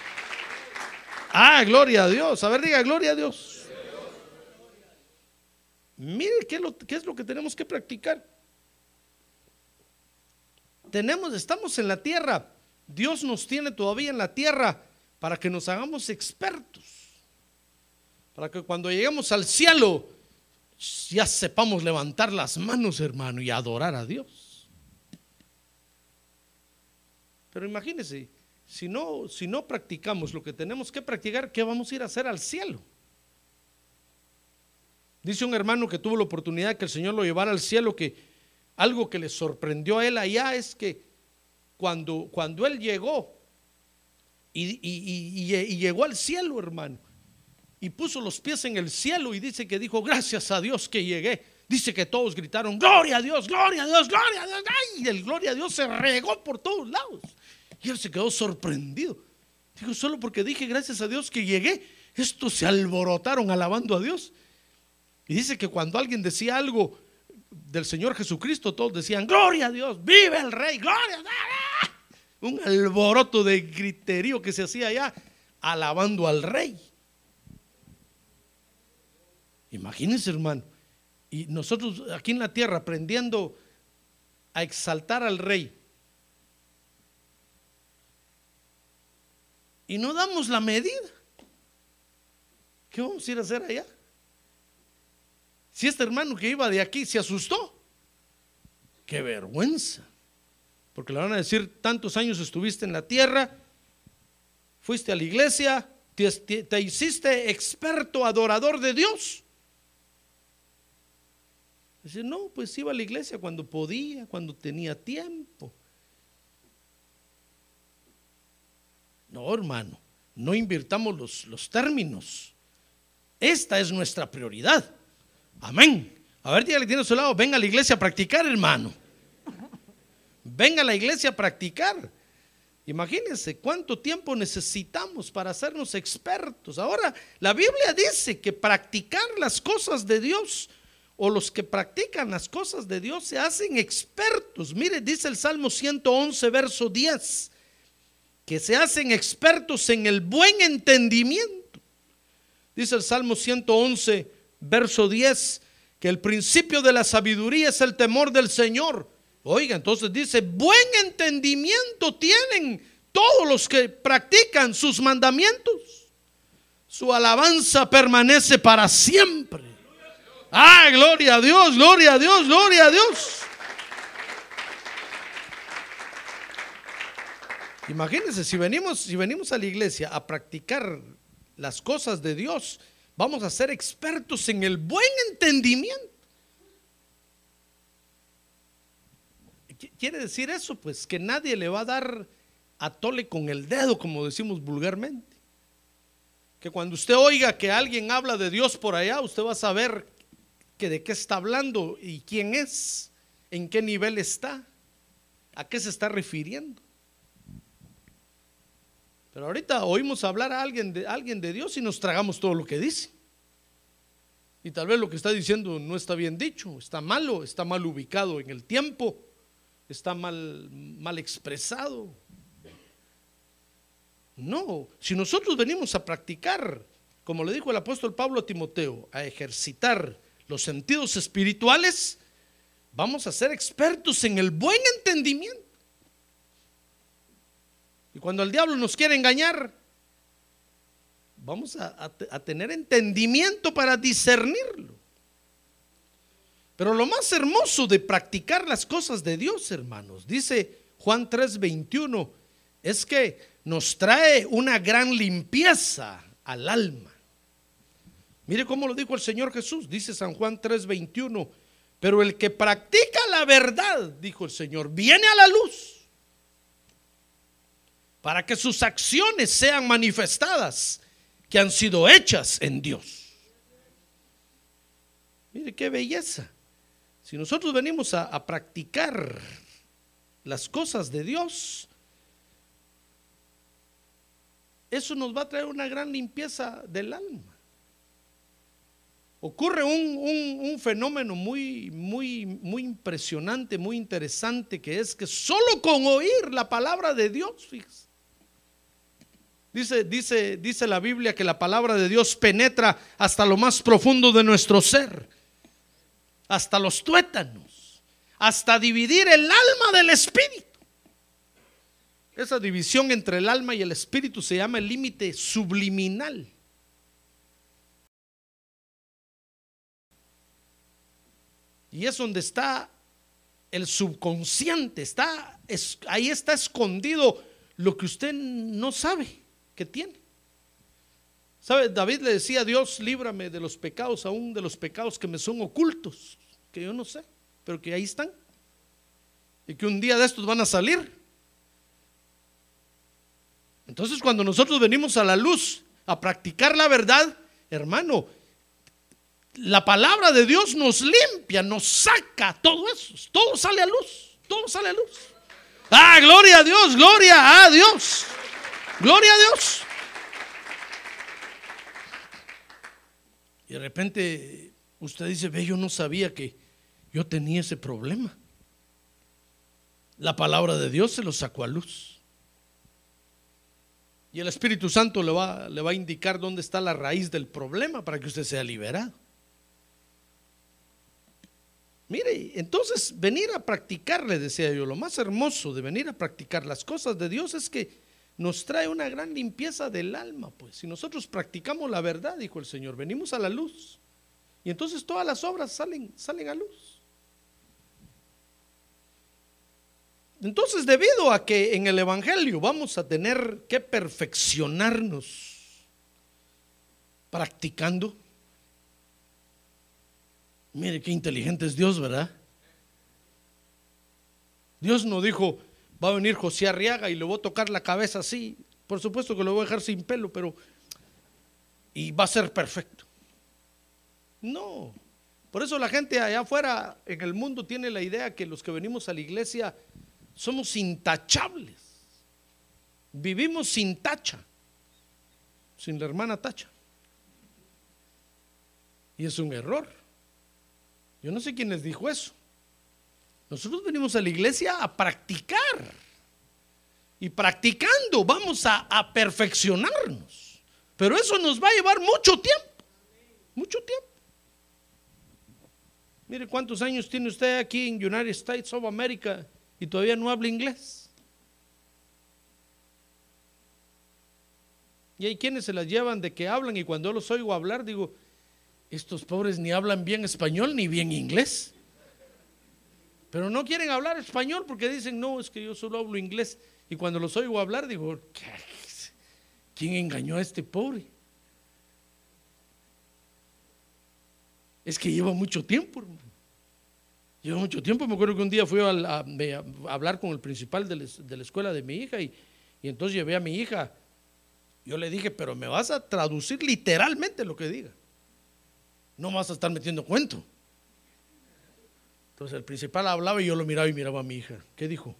Ah, 1.35 1.63
gloria 1.65 2.05
a 2.05 2.09
Dios. 2.09 2.43
A 2.43 2.49
ver, 2.49 2.63
diga, 2.63 2.83
gloria 2.83 3.11
a 3.11 3.15
Dios. 3.15 3.67
Mire 5.99 6.47
qué, 6.49 6.59
qué 6.87 6.95
es 6.95 7.05
lo 7.05 7.15
que 7.15 7.23
tenemos 7.23 7.55
que 7.55 7.67
practicar. 7.67 8.27
Tenemos, 10.91 11.35
estamos 11.35 11.79
en 11.79 11.89
la 11.89 12.03
tierra. 12.03 12.55
Dios 12.87 13.23
nos 13.23 13.47
tiene 13.47 13.71
todavía 13.71 14.11
en 14.11 14.19
la 14.19 14.35
tierra 14.35 14.83
para 15.19 15.37
que 15.37 15.51
nos 15.51 15.69
hagamos 15.69 16.09
expertos 16.09 17.02
para 18.35 18.51
que 18.51 18.63
cuando 18.63 18.91
lleguemos 18.91 19.31
al 19.33 19.45
cielo 19.45 20.09
ya 21.09 21.27
sepamos 21.27 21.85
levantar 21.85 22.33
las 22.33 22.59
manos, 22.59 22.99
hermano, 23.01 23.41
y 23.41 23.51
adorar 23.51 23.95
a 23.95 24.05
Dios. 24.05 24.69
Pero 27.51 27.67
imagínense, 27.67 28.29
si 28.67 28.89
no, 28.89 29.29
si 29.29 29.47
no 29.47 29.67
practicamos 29.67 30.33
lo 30.33 30.43
que 30.43 30.53
tenemos 30.53 30.91
que 30.91 31.03
practicar, 31.03 31.53
¿qué 31.53 31.63
vamos 31.63 31.93
a 31.93 31.95
ir 31.95 32.03
a 32.03 32.07
hacer 32.07 32.27
al 32.27 32.39
cielo? 32.39 32.81
Dice 35.23 35.45
un 35.45 35.55
hermano 35.55 35.87
que 35.87 35.99
tuvo 35.99 36.17
la 36.17 36.25
oportunidad 36.25 36.77
que 36.77 36.87
el 36.87 36.91
Señor 36.91 37.15
lo 37.15 37.23
llevara 37.23 37.53
al 37.53 37.61
cielo, 37.61 37.95
que 37.95 38.17
algo 38.75 39.09
que 39.09 39.19
le 39.19 39.29
sorprendió 39.29 39.99
a 39.99 40.07
él 40.07 40.19
allá 40.19 40.55
es 40.57 40.75
que 40.75 41.05
cuando, 41.77 42.29
cuando 42.33 42.67
él 42.67 42.81
llegó 42.81 43.39
y, 44.53 44.81
y 44.83 45.77
llegó 45.77 46.05
al 46.05 46.17
cielo, 46.17 46.59
hermano, 46.59 46.99
y 47.83 47.91
puso 47.91 48.21
los 48.21 48.41
pies 48.41 48.65
en 48.65 48.77
el 48.77 48.89
cielo 48.89 49.35
y 49.35 49.41
dice 49.41 49.67
que 49.67 49.77
dijo, 49.77 50.01
gracias 50.05 50.53
a 50.53 50.61
Dios 50.61 50.89
que 50.89 51.05
llegué. 51.05 51.45
Dice 51.69 51.93
que 51.93 52.07
todos 52.07 52.33
gritaron, 52.33 52.79
gloria 52.79 53.17
a 53.17 53.21
Dios, 53.21 53.49
gloria 53.49 53.83
a 53.83 53.87
Dios, 53.87 54.07
gloria 54.07 54.43
a 54.43 54.47
Dios. 54.47 54.63
y 54.99 55.09
el 55.09 55.25
gloria 55.25 55.51
a 55.51 55.55
Dios 55.57 55.75
se 55.75 55.89
regó 55.89 56.45
por 56.45 56.61
todos 56.61 56.89
lados. 56.89 57.21
Y 57.83 57.91
él 57.91 57.99
se 57.99 58.09
quedó 58.09 58.31
sorprendido. 58.31 59.19
Dijo, 59.81 59.95
solo 59.95 60.21
porque 60.21 60.45
dije, 60.45 60.67
gracias 60.67 61.01
a 61.01 61.09
Dios 61.09 61.29
que 61.29 61.45
llegué, 61.45 61.85
estos 62.15 62.53
se 62.53 62.67
alborotaron 62.67 63.51
alabando 63.51 63.97
a 63.97 64.01
Dios. 64.01 64.33
Y 65.27 65.35
dice 65.35 65.59
que 65.59 65.67
cuando 65.67 65.99
alguien 65.99 66.23
decía 66.23 66.59
algo 66.59 66.97
del 67.51 67.85
Señor 67.85 68.15
Jesucristo, 68.15 68.77
todos 68.77 68.93
decían, 68.93 69.27
gloria 69.27 69.67
a 69.67 69.71
Dios, 69.73 70.05
vive 70.05 70.39
el 70.39 70.53
rey, 70.53 70.79
gloria 70.79 71.17
a 71.17 71.23
Dios. 71.23 71.33
Un 72.43 72.61
alboroto 72.65 73.43
de 73.43 73.61
griterío 73.61 74.41
que 74.41 74.53
se 74.53 74.63
hacía 74.63 74.87
allá, 74.87 75.13
alabando 75.61 76.29
al 76.29 76.45
rey. 76.45 76.92
Imagínense, 79.73 80.31
hermano. 80.31 80.63
Y 81.31 81.47
nosotros 81.47 82.03
aquí 82.13 82.31
en 82.31 82.39
la 82.39 82.53
tierra 82.53 82.77
aprendiendo 82.77 83.59
a 84.55 84.63
exaltar 84.63 85.23
al 85.23 85.39
rey. 85.39 85.77
Y 89.87 89.99
no 89.99 90.13
damos 90.15 90.49
la 90.49 90.61
medida. 90.61 90.93
¿Qué 92.91 93.01
vamos 93.01 93.27
a 93.27 93.33
ir 93.33 93.39
a 93.39 93.41
hacer 93.41 93.63
allá? 93.63 93.87
Si 95.71 95.87
este 95.89 96.03
hermano 96.03 96.37
que 96.37 96.51
iba 96.51 96.69
de 96.69 96.81
aquí 96.81 97.07
se 97.07 97.19
asustó, 97.19 97.83
qué 99.07 99.23
vergüenza. 99.23 100.07
Porque 100.93 101.15
le 101.15 101.19
van 101.21 101.33
a 101.33 101.37
decir, 101.37 101.81
tantos 101.81 102.19
años 102.19 102.39
estuviste 102.39 102.85
en 102.85 102.93
la 102.93 103.09
tierra, 103.09 103.57
fuiste 104.81 105.11
a 105.11 105.17
la 105.17 105.23
iglesia, 105.23 105.89
te, 106.15 106.31
te- 106.31 106.65
te 106.65 106.81
hiciste 106.81 107.51
experto 107.51 108.27
adorador 108.27 108.79
de 108.79 108.93
Dios. 108.93 109.42
Dice, 112.03 112.25
no, 112.25 112.49
pues 112.49 112.77
iba 112.79 112.91
a 112.91 112.95
la 112.95 113.03
iglesia 113.03 113.39
cuando 113.39 113.69
podía, 113.69 114.27
cuando 114.27 114.55
tenía 114.55 115.01
tiempo. 115.01 115.73
No, 119.29 119.53
hermano, 119.55 119.99
no 120.35 120.55
invirtamos 120.55 121.17
los, 121.17 121.47
los 121.47 121.71
términos. 121.71 122.55
Esta 123.39 123.79
es 123.79 123.93
nuestra 123.93 124.31
prioridad. 124.31 124.95
Amén. 125.61 126.13
A 126.43 126.53
ver, 126.53 126.65
dígale, 126.65 126.87
tiene 126.87 127.03
a 127.03 127.05
su 127.05 127.15
lado, 127.15 127.35
venga 127.35 127.57
a 127.57 127.61
la 127.61 127.67
iglesia 127.67 127.95
a 127.95 127.99
practicar, 127.99 128.47
hermano. 128.47 128.93
Venga 130.45 130.83
a 130.83 130.85
la 130.85 130.95
iglesia 130.95 131.31
a 131.31 131.37
practicar. 131.37 132.11
Imagínense 132.85 133.59
cuánto 133.59 133.97
tiempo 133.99 134.35
necesitamos 134.35 135.31
para 135.31 135.51
hacernos 135.51 135.95
expertos. 135.95 136.79
Ahora, 136.79 137.15
la 137.39 137.53
Biblia 137.53 137.95
dice 137.97 138.41
que 138.41 138.53
practicar 138.53 139.23
las 139.39 139.61
cosas 139.61 140.05
de 140.05 140.21
Dios 140.21 140.69
o 141.25 141.31
los 141.31 141.53
que 141.53 141.63
practican 141.63 142.33
las 142.33 142.49
cosas 142.49 142.89
de 142.89 143.01
Dios 143.01 143.23
se 143.23 143.39
hacen 143.39 143.79
expertos. 143.79 144.75
Mire, 144.75 145.01
dice 145.01 145.29
el 145.29 145.37
Salmo 145.37 145.71
111, 145.71 146.51
verso 146.51 146.89
10, 146.89 147.53
que 148.45 148.59
se 148.59 148.75
hacen 148.75 149.13
expertos 149.13 149.89
en 149.91 150.09
el 150.09 150.21
buen 150.21 150.61
entendimiento. 150.61 151.79
Dice 152.75 152.97
el 152.97 153.05
Salmo 153.05 153.37
111, 153.37 154.29
verso 154.59 155.09
10, 155.09 155.61
que 156.01 156.09
el 156.09 156.19
principio 156.19 156.83
de 156.83 156.93
la 156.93 157.05
sabiduría 157.05 157.69
es 157.69 157.81
el 157.83 157.95
temor 157.95 158.33
del 158.33 158.51
Señor. 158.51 159.09
Oiga, 159.45 159.77
entonces 159.77 160.13
dice, 160.13 160.41
buen 160.41 160.89
entendimiento 161.05 162.17
tienen 162.17 162.85
todos 163.13 163.49
los 163.49 163.69
que 163.69 163.89
practican 163.89 164.75
sus 164.75 165.01
mandamientos. 165.01 166.09
Su 166.89 167.15
alabanza 167.15 167.89
permanece 167.89 168.59
para 168.59 168.89
siempre. 168.89 169.72
Ah, 170.55 170.91
gloria 170.93 171.37
a 171.37 171.41
Dios, 171.41 171.77
gloria 171.77 172.13
a 172.13 172.19
Dios, 172.19 172.47
gloria 172.47 172.87
a 172.87 172.91
Dios. 172.91 173.41
Imagínense, 177.89 178.45
si 178.45 178.59
venimos, 178.59 179.01
si 179.01 179.17
venimos 179.17 179.51
a 179.53 179.59
la 179.59 179.65
iglesia 179.65 180.09
a 180.09 180.27
practicar 180.27 181.01
las 181.57 181.81
cosas 181.81 182.21
de 182.21 182.35
Dios, 182.35 182.81
vamos 183.17 183.43
a 183.43 183.49
ser 183.49 183.71
expertos 183.71 184.47
en 184.51 184.63
el 184.63 184.77
buen 184.77 185.09
entendimiento. 185.31 186.13
¿Qué 189.79 189.91
¿Quiere 189.99 190.19
decir 190.19 190.51
eso? 190.51 190.75
Pues 190.75 191.07
que 191.07 191.19
nadie 191.19 191.57
le 191.57 191.71
va 191.71 191.81
a 191.81 191.85
dar 191.87 192.29
a 192.79 192.91
tole 192.91 193.27
con 193.27 193.49
el 193.49 193.71
dedo, 193.71 193.99
como 193.99 194.23
decimos 194.23 194.63
vulgarmente. 194.63 195.35
Que 196.61 196.71
cuando 196.71 196.95
usted 196.95 197.17
oiga 197.17 197.57
que 197.57 197.71
alguien 197.73 198.11
habla 198.11 198.37
de 198.37 198.51
Dios 198.51 198.77
por 198.77 198.95
allá, 198.95 199.23
usted 199.23 199.43
va 199.43 199.53
a 199.53 199.55
saber 199.55 200.12
de 200.89 201.03
qué 201.03 201.13
está 201.13 201.37
hablando 201.37 201.97
y 202.01 202.21
quién 202.21 202.55
es, 202.55 203.13
en 203.51 203.69
qué 203.69 203.83
nivel 203.83 204.19
está, 204.19 204.67
a 205.55 205.69
qué 205.69 205.79
se 205.81 205.91
está 205.91 206.09
refiriendo. 206.09 206.83
Pero 209.33 209.47
ahorita 209.47 209.85
oímos 209.85 210.25
hablar 210.25 210.53
a 210.53 210.61
alguien 210.61 210.93
de, 210.93 211.07
alguien 211.07 211.41
de 211.41 211.53
Dios 211.53 211.77
y 211.77 211.81
nos 211.81 212.01
tragamos 212.01 212.39
todo 212.39 212.55
lo 212.55 212.65
que 212.65 212.79
dice. 212.79 213.11
Y 214.63 214.71
tal 214.71 214.87
vez 214.87 214.99
lo 214.99 215.09
que 215.09 215.17
está 215.17 215.31
diciendo 215.31 215.79
no 215.79 215.97
está 215.97 216.15
bien 216.15 216.39
dicho, 216.39 216.79
está 216.79 217.01
malo, 217.01 217.43
está 217.43 217.65
mal 217.65 217.85
ubicado 217.85 218.41
en 218.41 218.51
el 218.51 218.65
tiempo, 218.65 219.19
está 219.89 220.15
mal, 220.15 220.69
mal 220.71 221.19
expresado. 221.19 222.15
No, 224.37 224.89
si 225.01 225.15
nosotros 225.15 225.57
venimos 225.57 225.95
a 225.95 226.05
practicar, 226.05 226.87
como 227.25 227.45
le 227.45 227.53
dijo 227.53 227.71
el 227.71 227.77
apóstol 227.77 228.15
Pablo 228.15 228.41
a 228.41 228.47
Timoteo, 228.47 229.09
a 229.13 229.25
ejercitar 229.25 230.19
los 230.49 230.63
sentidos 230.63 231.17
espirituales, 231.17 232.19
vamos 232.93 233.27
a 233.27 233.33
ser 233.33 233.51
expertos 233.51 234.25
en 234.25 234.39
el 234.39 234.51
buen 234.51 234.81
entendimiento. 234.97 235.61
Y 238.15 238.19
cuando 238.19 238.43
el 238.43 238.53
diablo 238.53 238.77
nos 238.77 238.97
quiere 238.97 239.15
engañar, 239.15 239.73
vamos 241.37 241.77
a, 241.77 242.09
tener 242.45 242.71
entendimiento 242.71 243.73
para 243.73 243.97
discernirlo. 243.97 244.95
Pero 246.77 246.95
lo 246.95 247.07
más 247.07 247.31
hermoso 247.33 247.87
de 247.87 248.01
practicar 248.01 248.67
las 248.67 248.87
cosas 248.87 249.23
de 249.23 249.37
Dios, 249.37 249.71
hermanos, 249.71 250.27
dice 250.27 250.83
Juan 250.99 251.29
3:21, 251.29 252.31
es 252.83 253.07
que 253.07 253.53
nos 253.65 253.97
trae 253.97 254.47
una 254.47 254.79
gran 254.79 255.15
limpieza 255.15 256.25
al 256.45 256.69
alma. 256.69 257.12
Mire 258.47 258.65
cómo 258.65 258.89
lo 258.89 258.95
dijo 258.95 259.15
el 259.15 259.21
Señor 259.21 259.53
Jesús, 259.53 259.89
dice 259.89 260.15
San 260.15 260.35
Juan 260.35 260.61
3:21, 260.61 261.49
pero 262.01 262.23
el 262.23 262.37
que 262.37 262.51
practica 262.51 263.21
la 263.31 263.45
verdad, 263.45 264.11
dijo 264.21 264.45
el 264.45 264.51
Señor, 264.51 264.91
viene 264.91 265.27
a 265.27 265.35
la 265.37 265.47
luz 265.47 266.09
para 268.21 268.45
que 268.45 268.57
sus 268.57 268.83
acciones 268.83 269.51
sean 269.51 269.87
manifestadas 269.87 271.01
que 271.49 271.59
han 271.59 271.71
sido 271.71 272.09
hechas 272.09 272.59
en 272.61 272.81
Dios. 272.81 273.33
Mire 275.53 275.75
qué 275.75 275.91
belleza. 275.91 276.51
Si 277.23 277.37
nosotros 277.37 277.73
venimos 277.73 278.15
a, 278.15 278.25
a 278.25 278.47
practicar 278.47 279.41
las 280.45 280.69
cosas 280.69 281.11
de 281.11 281.23
Dios, 281.25 281.89
eso 284.91 285.15
nos 285.15 285.37
va 285.37 285.43
a 285.43 285.49
traer 285.49 285.67
una 285.67 285.89
gran 285.89 286.11
limpieza 286.11 286.83
del 286.89 287.13
alma. 287.13 287.52
Ocurre 289.45 289.83
un, 289.83 290.17
un- 290.19 290.71
un 290.71 290.79
fenómeno 290.79 291.35
muy, 291.35 291.91
muy, 291.91 292.47
muy 292.47 292.85
impresionante, 292.85 293.77
muy 293.77 293.97
interesante, 293.97 294.81
que 294.81 295.01
es 295.01 295.17
que 295.17 295.27
solo 295.27 295.83
con 295.83 296.07
oír 296.07 296.53
la 296.53 296.69
palabra 296.69 297.13
de 297.13 297.29
Dios, 297.29 297.69
Dice, 299.73 300.05
dice, 300.05 300.59
dice 300.59 300.87
la 300.87 301.01
Biblia 301.01 301.35
que 301.35 301.43
la 301.45 301.59
palabra 301.59 301.97
de 301.97 302.09
Dios 302.09 302.37
penetra 302.37 302.97
hasta 303.19 303.45
lo 303.45 303.57
más 303.57 303.83
profundo 303.83 304.31
de 304.31 304.45
nuestro 304.45 304.81
ser, 304.81 305.29
hasta 306.47 306.79
los 306.79 307.03
tuétanos, 307.03 308.01
hasta 308.39 308.79
dividir 308.79 309.27
el 309.27 309.41
alma 309.51 309.99
del 309.99 310.11
espíritu. 310.11 310.67
Esa 312.37 312.61
división 312.61 313.11
entre 313.11 313.39
el 313.39 313.49
alma 313.49 313.75
y 313.75 313.83
el 313.83 313.91
espíritu 313.91 314.41
se 314.41 314.57
llama 314.57 314.79
el 314.79 314.87
límite 314.87 315.33
subliminal. 315.33 316.47
Y 321.93 322.07
es 322.07 322.17
donde 322.17 322.41
está 322.41 322.91
el 323.71 323.87
subconsciente, 323.87 325.03
está, 325.03 325.61
es- 325.69 325.99
ahí 326.09 326.29
está 326.31 326.55
escondido 326.55 327.43
lo 327.77 327.97
que 327.97 328.07
usted 328.07 328.33
no 328.33 328.91
sabe 328.91 329.43
que 329.75 329.87
tiene. 329.87 330.15
¿Sabe? 331.61 331.89
David 331.91 332.23
le 332.23 332.33
decía 332.33 332.63
a 332.63 332.65
Dios, 332.65 332.99
líbrame 332.99 333.49
de 333.51 333.61
los 333.61 333.77
pecados, 333.77 334.27
aún 334.27 334.53
de 334.53 334.61
los 334.61 334.77
pecados 334.77 335.19
que 335.19 335.29
me 335.29 335.39
son 335.39 335.61
ocultos, 335.61 336.39
que 336.73 336.83
yo 336.83 336.93
no 336.93 337.05
sé, 337.05 337.23
pero 337.63 337.81
que 337.81 337.95
ahí 337.95 338.03
están. 338.03 338.33
Y 339.67 339.75
que 339.77 339.87
un 339.87 340.01
día 340.01 340.19
de 340.19 340.25
estos 340.25 340.45
van 340.45 340.61
a 340.61 340.67
salir. 340.67 341.13
Entonces 343.87 344.19
cuando 344.21 344.43
nosotros 344.43 344.81
venimos 344.81 345.17
a 345.17 345.25
la 345.25 345.37
luz 345.37 345.85
a 346.07 346.21
practicar 346.21 346.77
la 346.77 346.89
verdad, 346.89 347.37
hermano, 347.71 348.27
la 349.55 349.85
palabra 349.85 350.33
de 350.33 350.47
Dios 350.47 350.75
nos 350.75 351.03
limpia, 351.03 351.63
nos 351.63 351.85
saca 351.85 352.55
todo 352.63 352.91
eso, 352.91 353.15
todo 353.31 353.57
sale 353.57 353.83
a 353.83 353.87
luz, 353.87 354.39
todo 354.49 354.67
sale 354.67 354.89
a 354.89 354.93
luz. 354.93 355.11
Ah, 355.91 356.19
gloria 356.21 356.59
a 356.59 356.65
Dios, 356.65 356.97
gloria 356.97 357.65
a 357.65 357.71
Dios, 357.71 358.25
gloria 359.01 359.33
a 359.33 359.39
Dios. 359.39 359.83
Y 363.69 363.75
de 363.75 363.79
repente 363.79 364.75
usted 365.01 365.27
dice, 365.27 365.49
ve, 365.49 365.67
yo 365.67 365.77
no 365.77 365.91
sabía 365.91 366.33
que 366.33 366.57
yo 367.13 367.27
tenía 367.27 367.61
ese 367.61 367.77
problema. 367.77 368.37
La 370.17 370.35
palabra 370.37 370.77
de 370.77 370.89
Dios 370.89 371.13
se 371.13 371.23
lo 371.23 371.33
sacó 371.33 371.65
a 371.65 371.67
luz. 371.67 372.21
Y 374.33 374.41
el 374.41 374.49
Espíritu 374.49 374.89
Santo 374.89 375.23
le 375.23 375.31
va, 375.31 375.69
le 375.69 375.83
va 375.83 375.91
a 375.91 375.95
indicar 375.95 376.39
dónde 376.39 376.63
está 376.63 376.81
la 376.81 376.95
raíz 376.95 377.31
del 377.31 377.47
problema 377.47 378.03
para 378.03 378.19
que 378.19 378.29
usted 378.29 378.45
sea 378.45 378.65
liberado. 378.65 379.13
Mire, 382.13 382.53
entonces 382.57 383.19
venir 383.19 383.49
a 383.55 383.65
practicar, 383.65 384.27
le 384.27 384.39
decía 384.39 384.71
yo, 384.71 384.85
lo 384.85 384.97
más 384.97 385.17
hermoso 385.17 385.73
de 385.73 385.81
venir 385.81 386.11
a 386.11 386.13
practicar 386.13 386.67
las 386.67 386.85
cosas 386.85 387.17
de 387.17 387.31
Dios 387.31 387.55
es 387.55 387.71
que 387.71 388.03
nos 388.37 388.67
trae 388.67 388.87
una 388.87 389.09
gran 389.09 389.33
limpieza 389.33 389.89
del 389.89 390.15
alma, 390.15 390.51
pues. 390.51 390.77
Si 390.77 390.87
nosotros 390.87 391.27
practicamos 391.27 391.91
la 391.91 392.03
verdad, 392.03 392.37
dijo 392.37 392.59
el 392.59 392.67
Señor, 392.67 392.97
venimos 392.97 393.33
a 393.33 393.39
la 393.39 393.49
luz. 393.49 393.99
Y 394.63 394.69
entonces 394.69 395.07
todas 395.07 395.25
las 395.25 395.43
obras 395.43 395.73
salen, 395.73 396.13
salen 396.15 396.51
a 396.51 396.55
luz. 396.55 397.01
Entonces, 400.43 400.85
debido 400.85 401.33
a 401.33 401.47
que 401.47 401.75
en 401.75 401.87
el 401.87 401.99
Evangelio 401.99 402.61
vamos 402.61 402.99
a 402.99 403.09
tener 403.09 403.65
que 403.71 403.81
perfeccionarnos 403.81 405.87
practicando. 407.31 408.15
Mire 410.73 411.01
qué 411.01 411.11
inteligente 411.11 411.67
es 411.67 411.77
Dios, 411.77 412.01
¿verdad? 412.01 412.31
Dios 414.81 415.05
no 415.05 415.21
dijo, 415.21 415.59
va 416.03 416.09
a 416.09 416.15
venir 416.15 416.35
José 416.35 416.67
Arriaga 416.67 417.11
y 417.11 417.15
le 417.15 417.25
voy 417.25 417.39
a 417.39 417.43
tocar 417.43 417.69
la 417.71 417.83
cabeza 417.83 418.21
así. 418.21 418.57
Por 418.87 419.01
supuesto 419.01 419.37
que 419.37 419.45
lo 419.45 419.53
voy 419.53 419.61
a 419.61 419.65
dejar 419.65 419.81
sin 419.81 420.03
pelo, 420.03 420.33
pero... 420.33 420.55
Y 421.95 422.11
va 422.11 422.25
a 422.25 422.27
ser 422.27 422.53
perfecto. 422.53 423.05
No. 424.41 424.95
Por 425.51 425.63
eso 425.63 425.79
la 425.79 425.89
gente 425.89 426.19
allá 426.19 426.41
afuera 426.41 426.99
en 427.05 427.21
el 427.21 427.35
mundo 427.35 427.67
tiene 427.67 427.91
la 427.91 428.01
idea 428.01 428.35
que 428.35 428.47
los 428.47 428.63
que 428.63 428.71
venimos 428.71 429.09
a 429.09 429.13
la 429.13 429.21
iglesia 429.21 429.77
somos 430.35 430.75
intachables. 430.77 431.77
Vivimos 433.13 433.69
sin 433.69 433.97
tacha. 433.97 434.43
Sin 435.77 435.99
la 435.99 436.07
hermana 436.07 436.37
tacha. 436.39 436.71
Y 439.19 439.27
es 439.27 439.39
un 439.39 439.53
error. 439.53 440.02
Yo 441.23 441.31
no 441.31 441.41
sé 441.41 441.55
quién 441.55 441.69
les 441.69 441.83
dijo 441.83 442.09
eso. 442.09 442.33
Nosotros 443.49 443.85
venimos 443.85 444.17
a 444.17 444.21
la 444.21 444.29
iglesia 444.29 444.83
a 444.83 444.97
practicar. 444.97 445.59
Y 447.21 447.29
practicando 447.31 448.25
vamos 448.25 448.67
a, 448.67 448.79
a 448.91 449.13
perfeccionarnos. 449.13 450.61
Pero 450.97 451.17
eso 451.17 451.39
nos 451.39 451.63
va 451.63 451.69
a 451.69 451.75
llevar 451.75 452.01
mucho 452.01 452.39
tiempo. 452.41 452.85
Mucho 453.55 453.79
tiempo. 453.83 454.07
Mire 456.27 456.47
cuántos 456.47 456.81
años 456.81 457.09
tiene 457.09 457.29
usted 457.29 457.59
aquí 457.59 457.89
en 457.89 457.97
United 457.97 458.31
States 458.31 458.73
of 458.73 458.85
America 458.85 459.47
y 459.79 459.87
todavía 459.87 460.17
no 460.17 460.31
habla 460.31 460.49
inglés. 460.49 461.11
Y 465.19 465.27
hay 465.27 465.37
quienes 465.37 465.67
se 465.67 465.73
las 465.73 465.87
llevan 465.87 466.21
de 466.21 466.33
que 466.33 466.49
hablan 466.49 466.77
y 466.77 466.85
cuando 466.85 467.13
los 467.13 467.31
oigo 467.31 467.53
hablar 467.53 467.85
digo, 467.85 468.15
estos 468.93 469.25
pobres 469.25 469.59
ni 469.59 469.73
hablan 469.73 470.05
bien 470.05 470.23
español 470.23 470.77
ni 470.77 470.87
bien 470.87 471.13
inglés. 471.13 471.73
Pero 473.31 473.49
no 473.49 473.65
quieren 473.65 473.89
hablar 473.89 474.19
español 474.19 474.67
porque 474.69 474.91
dicen, 474.91 475.19
no, 475.19 475.41
es 475.41 475.49
que 475.49 475.65
yo 475.65 475.75
solo 475.75 475.99
hablo 475.99 476.19
inglés. 476.19 476.59
Y 476.91 476.97
cuando 476.97 477.19
los 477.19 477.35
oigo 477.39 477.59
hablar 477.59 477.89
digo, 477.89 478.21
¿quién 479.75 479.95
engañó 479.95 480.37
a 480.37 480.43
este 480.43 480.63
pobre? 480.63 481.07
Es 484.85 484.99
que 484.99 485.11
lleva 485.11 485.33
mucho 485.33 485.65
tiempo, 485.65 486.01
hermano. 486.01 486.21
Lleva 487.41 487.59
mucho 487.61 487.83
tiempo. 487.83 488.07
Me 488.07 488.13
acuerdo 488.13 488.37
que 488.37 488.43
un 488.43 488.51
día 488.51 488.67
fui 488.67 488.81
a, 488.81 489.25
hablar 489.89 490.21
con 490.21 490.31
el 490.33 490.41
principal 490.41 490.87
de 490.87 490.97
la, 490.97 491.05
de 491.07 491.37
la 491.39 491.43
escuela 491.43 491.73
de 491.73 491.83
mi 491.83 491.95
hija 491.95 492.21
y, 492.21 492.35
y 492.83 492.89
entonces 492.91 493.15
llevé 493.15 493.37
a 493.37 493.41
mi 493.41 493.55
hija. 493.55 493.91
Yo 494.85 494.99
le 494.99 495.09
dije, 495.09 495.31
pero 495.31 495.55
me 495.55 495.67
vas 495.67 495.91
a 495.91 496.07
traducir 496.07 496.63
literalmente 496.63 497.47
lo 497.47 497.57
que 497.57 497.71
diga. 497.71 497.95
No 499.17 499.31
vas 499.31 499.51
a 499.51 499.53
estar 499.53 499.71
metiendo 499.71 500.05
cuento. 500.05 500.43
Entonces 502.33 502.57
el 502.57 502.65
principal 502.65 503.07
hablaba 503.07 503.41
y 503.41 503.47
yo 503.47 503.55
lo 503.55 503.65
miraba 503.65 503.89
y 503.89 503.93
miraba 503.93 504.21
a 504.21 504.23
mi 504.23 504.37
hija. 504.37 504.59
¿Qué 504.75 504.89
dijo? 504.89 505.15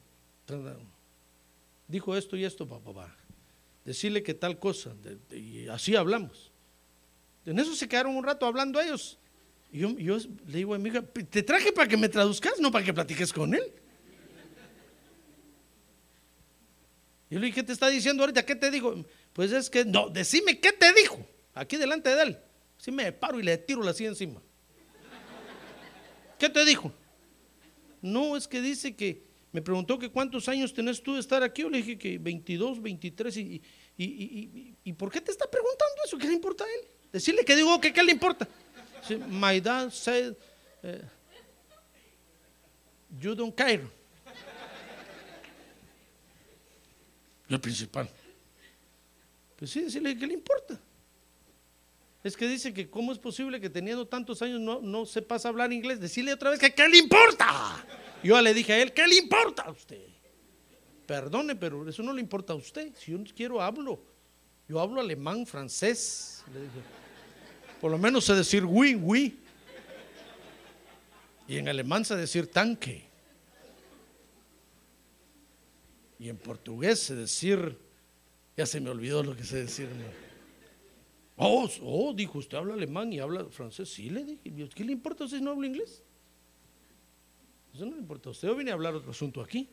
Dijo 1.87 2.17
esto 2.17 2.37
y 2.37 2.45
esto, 2.45 2.67
papá. 2.67 3.15
Decirle 3.85 4.23
que 4.23 4.35
tal 4.35 4.59
cosa. 4.59 4.93
y 5.31 5.69
así 5.69 5.95
hablamos. 5.95 6.51
En 7.45 7.59
eso 7.59 7.75
se 7.75 7.89
quedaron 7.89 8.17
un 8.17 8.25
rato 8.25 8.47
hablando 8.47 8.81
ellos. 8.81 9.19
Y 9.73 9.81
yo, 9.81 9.97
yo 9.99 10.19
le 10.47 10.59
digo 10.59 10.75
a 10.75 10.79
mi 10.79 10.91
hija, 10.91 11.03
te 11.03 11.43
traje 11.43 11.73
para 11.73 11.89
que 11.89 11.97
me 11.97 12.09
traduzcas, 12.09 12.61
no 12.61 12.71
para 12.71 12.85
que 12.85 12.93
platiques 12.93 13.33
con 13.33 13.55
él. 13.55 13.73
Yo 17.31 17.39
le 17.39 17.47
dije, 17.47 17.61
¿qué 17.61 17.67
te 17.67 17.73
está 17.73 17.89
diciendo 17.89 18.23
ahorita? 18.23 18.45
¿Qué 18.45 18.55
te 18.55 18.71
dijo? 18.71 18.95
Pues 19.33 19.53
es 19.53 19.71
que, 19.71 19.87
no, 19.87 20.11
decime 20.11 20.61
qué 20.61 20.71
te 20.73 20.93
dijo, 20.93 21.25
aquí 21.55 21.79
delante 21.79 22.15
de 22.15 22.23
él. 22.23 22.39
Si 22.83 22.91
me 22.91 23.13
paro 23.13 23.39
y 23.39 23.45
le 23.45 23.57
tiro 23.59 23.81
la 23.81 23.93
silla 23.93 24.09
encima. 24.09 24.43
¿Qué 26.37 26.49
te 26.49 26.65
dijo? 26.65 26.93
No, 28.01 28.37
es 28.37 28.49
que 28.49 28.61
dice 28.61 28.97
que, 28.97 29.23
me 29.53 29.63
preguntó 29.63 30.01
que 30.01 30.11
cuántos 30.11 30.49
años 30.49 30.75
tenés 30.75 31.01
tú 31.01 31.15
de 31.15 31.21
estar 31.21 31.45
aquí. 31.45 31.63
Yo 31.63 31.71
le 31.71 31.77
dije 31.79 31.97
que 31.97 32.19
22, 32.19 32.83
23. 32.83 33.37
¿Y, 33.37 33.41
y, 33.41 33.63
y, 33.99 34.05
y, 34.05 34.77
y 34.83 34.93
por 34.95 35.13
qué 35.13 35.21
te 35.21 35.31
está 35.31 35.49
preguntando 35.49 35.95
eso? 36.05 36.19
¿Qué 36.19 36.27
le 36.27 36.33
importa 36.33 36.65
a 36.65 36.67
él? 36.67 36.89
Decirle 37.13 37.45
que 37.45 37.55
digo 37.55 37.81
que 37.81 37.93
qué 37.93 38.03
le 38.03 38.11
importa. 38.11 38.49
Sí, 39.07 39.15
My 39.29 39.61
dad 39.61 39.93
said, 39.93 40.35
eh, 40.83 41.03
you 43.21 43.33
don't 43.37 43.55
care. 43.55 43.87
El 47.49 47.61
principal. 47.61 48.11
Pues 49.57 49.71
sí, 49.71 49.83
decirle 49.83 50.19
que 50.19 50.27
le 50.27 50.35
importa. 50.35 50.81
Es 52.25 52.37
que 52.37 52.47
dice 52.47 52.73
que 52.73 52.89
cómo 52.89 53.11
es 53.11 53.19
posible 53.19 53.61
que 53.61 53.69
teniendo 53.69 54.07
tantos 54.07 54.43
años 54.43 54.61
no, 54.61 54.81
no 54.81 55.05
sepas 55.07 55.45
hablar 55.45 55.73
inglés. 55.73 55.99
Decirle 55.99 56.33
otra 56.33 56.51
vez 56.51 56.61
que 56.61 56.73
qué 56.73 56.89
le 56.89 56.99
importa. 56.99 57.85
Yo 58.23 58.41
le 58.41 58.55
dije 58.55 58.73
a 58.73 58.83
él, 58.83 58.93
¿qué 58.93 59.07
le 59.09 59.17
importa 59.17 59.63
a 59.63 59.71
usted? 59.73 60.07
Perdone, 61.07 61.57
pero 61.57 61.89
eso 61.89 62.03
no 62.03 62.13
le 62.13 62.21
importa 62.21 62.53
a 62.53 62.57
usted. 62.57 62.93
Si 62.97 63.11
yo 63.11 63.19
quiero, 63.35 63.61
hablo. 63.61 64.01
Yo 64.69 64.79
hablo 64.79 65.01
alemán, 65.01 65.45
francés. 65.47 66.45
Le 66.55 66.61
dije. 66.61 66.81
Por 67.81 67.91
lo 67.91 67.99
menos 67.99 68.25
sé 68.25 68.35
decir 68.35 68.65
oui, 68.65 68.95
oui. 68.95 69.41
Y 71.49 71.57
en 71.59 71.69
alemán 71.69 72.05
sé 72.05 72.15
decir 72.15 72.47
tanque. 72.47 73.05
Y 76.21 76.29
en 76.29 76.37
portugués 76.37 77.01
sé 77.01 77.17
decir, 77.17 77.77
ya 78.57 78.65
se 78.65 78.81
me 78.81 78.91
olvidó 78.91 79.25
lo 79.25 79.37
que 79.37 79.43
sé 79.43 79.57
decir. 79.57 79.89
¿no? 79.89 80.32
Oh, 81.37 81.69
oh, 81.83 82.13
dijo, 82.15 82.39
usted 82.39 82.59
habla 82.59 82.75
alemán 82.75 83.13
y 83.13 83.19
habla 83.19 83.47
francés. 83.47 83.93
Sí, 83.93 84.11
le 84.11 84.25
dije, 84.25 84.69
¿qué 84.75 84.85
le 84.85 84.93
importa 84.93 85.27
si 85.27 85.41
no 85.41 85.53
habla 85.53 85.67
inglés? 85.67 86.03
Eso 87.75 87.87
no 87.87 87.93
le 87.93 87.99
importa 87.99 88.31
usted. 88.31 88.49
Yo 88.49 88.55
vine 88.55 88.71
a 88.71 88.75
hablar 88.75 88.95
otro 88.95 89.11
asunto 89.11 89.41
aquí. 89.41 89.69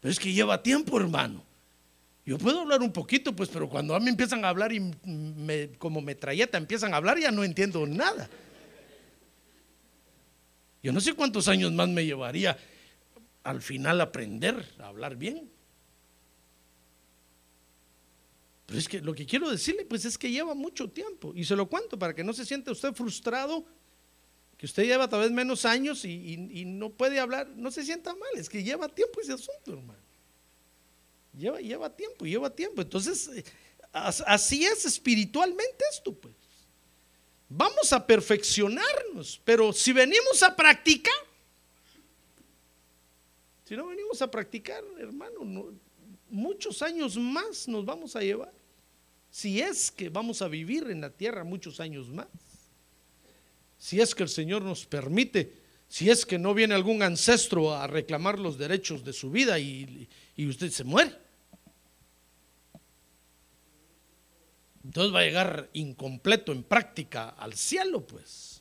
Pero 0.00 0.12
es 0.12 0.18
que 0.18 0.32
lleva 0.32 0.62
tiempo, 0.62 0.98
hermano. 0.98 1.42
Yo 2.24 2.38
puedo 2.38 2.60
hablar 2.60 2.82
un 2.82 2.92
poquito, 2.92 3.34
pues, 3.34 3.48
pero 3.48 3.68
cuando 3.68 3.94
a 3.94 4.00
mí 4.00 4.08
empiezan 4.08 4.44
a 4.44 4.50
hablar 4.50 4.72
y 4.72 4.80
me, 5.04 5.70
como 5.78 6.00
metralleta 6.00 6.58
empiezan 6.58 6.92
a 6.92 6.98
hablar, 6.98 7.18
ya 7.18 7.30
no 7.30 7.42
entiendo 7.42 7.86
nada. 7.86 8.28
Yo 10.82 10.92
no 10.92 11.00
sé 11.00 11.14
cuántos 11.14 11.48
años 11.48 11.72
más 11.72 11.88
me 11.88 12.04
llevaría 12.04 12.56
al 13.44 13.62
final 13.62 14.00
aprender 14.00 14.62
a 14.78 14.88
hablar 14.88 15.16
bien. 15.16 15.50
Pero 18.68 18.78
es 18.80 18.86
que 18.86 19.00
lo 19.00 19.14
que 19.14 19.24
quiero 19.24 19.50
decirle, 19.50 19.86
pues 19.86 20.04
es 20.04 20.18
que 20.18 20.30
lleva 20.30 20.54
mucho 20.54 20.90
tiempo. 20.90 21.32
Y 21.34 21.46
se 21.46 21.56
lo 21.56 21.70
cuento 21.70 21.98
para 21.98 22.14
que 22.14 22.22
no 22.22 22.34
se 22.34 22.44
sienta 22.44 22.70
usted 22.70 22.92
frustrado, 22.92 23.64
que 24.58 24.66
usted 24.66 24.84
lleva 24.84 25.08
tal 25.08 25.20
vez 25.20 25.30
menos 25.30 25.64
años 25.64 26.04
y, 26.04 26.36
no 26.66 26.90
puede 26.90 27.18
hablar, 27.18 27.48
no 27.56 27.70
se 27.70 27.82
sienta 27.82 28.14
mal, 28.14 28.28
es 28.34 28.46
que 28.50 28.62
lleva 28.62 28.86
tiempo 28.90 29.22
ese 29.22 29.32
asunto, 29.32 29.72
hermano. 29.72 29.98
Lleva, 31.34 31.60
lleva 31.62 31.96
tiempo, 31.96 32.26
lleva 32.26 32.50
tiempo. 32.50 32.82
Entonces, 32.82 33.28
eh, 33.28 33.44
as- 33.90 34.22
así 34.26 34.66
es 34.66 34.84
espiritualmente 34.84 35.82
esto, 35.90 36.12
pues. 36.12 36.34
Vamos 37.48 37.90
a 37.94 38.06
perfeccionarnos, 38.06 39.40
pero 39.46 39.72
si 39.72 39.94
venimos 39.94 40.42
a 40.42 40.54
practicar, 40.54 41.14
si 43.64 43.74
no 43.76 43.86
venimos 43.86 44.20
a 44.20 44.30
practicar, 44.30 44.84
hermano, 44.98 45.42
no- 45.42 45.72
muchos 46.28 46.82
años 46.82 47.16
más 47.16 47.66
nos 47.66 47.86
vamos 47.86 48.14
a 48.14 48.20
llevar. 48.20 48.57
Si 49.38 49.60
es 49.60 49.92
que 49.92 50.08
vamos 50.08 50.42
a 50.42 50.48
vivir 50.48 50.90
en 50.90 51.00
la 51.00 51.10
tierra 51.10 51.44
muchos 51.44 51.78
años 51.78 52.08
más. 52.08 52.26
Si 53.78 54.00
es 54.00 54.12
que 54.12 54.24
el 54.24 54.28
Señor 54.28 54.62
nos 54.62 54.84
permite, 54.84 55.52
si 55.88 56.10
es 56.10 56.26
que 56.26 56.40
no 56.40 56.54
viene 56.54 56.74
algún 56.74 57.04
ancestro 57.04 57.72
a 57.72 57.86
reclamar 57.86 58.36
los 58.36 58.58
derechos 58.58 59.04
de 59.04 59.12
su 59.12 59.30
vida 59.30 59.56
y, 59.60 60.08
usted 60.38 60.72
se 60.72 60.82
muere. 60.82 61.12
Entonces 64.82 65.14
va 65.14 65.20
a 65.20 65.24
llegar 65.24 65.70
incompleto 65.72 66.50
en 66.50 66.64
práctica 66.64 67.28
al 67.28 67.54
cielo, 67.54 68.04
pues. 68.04 68.60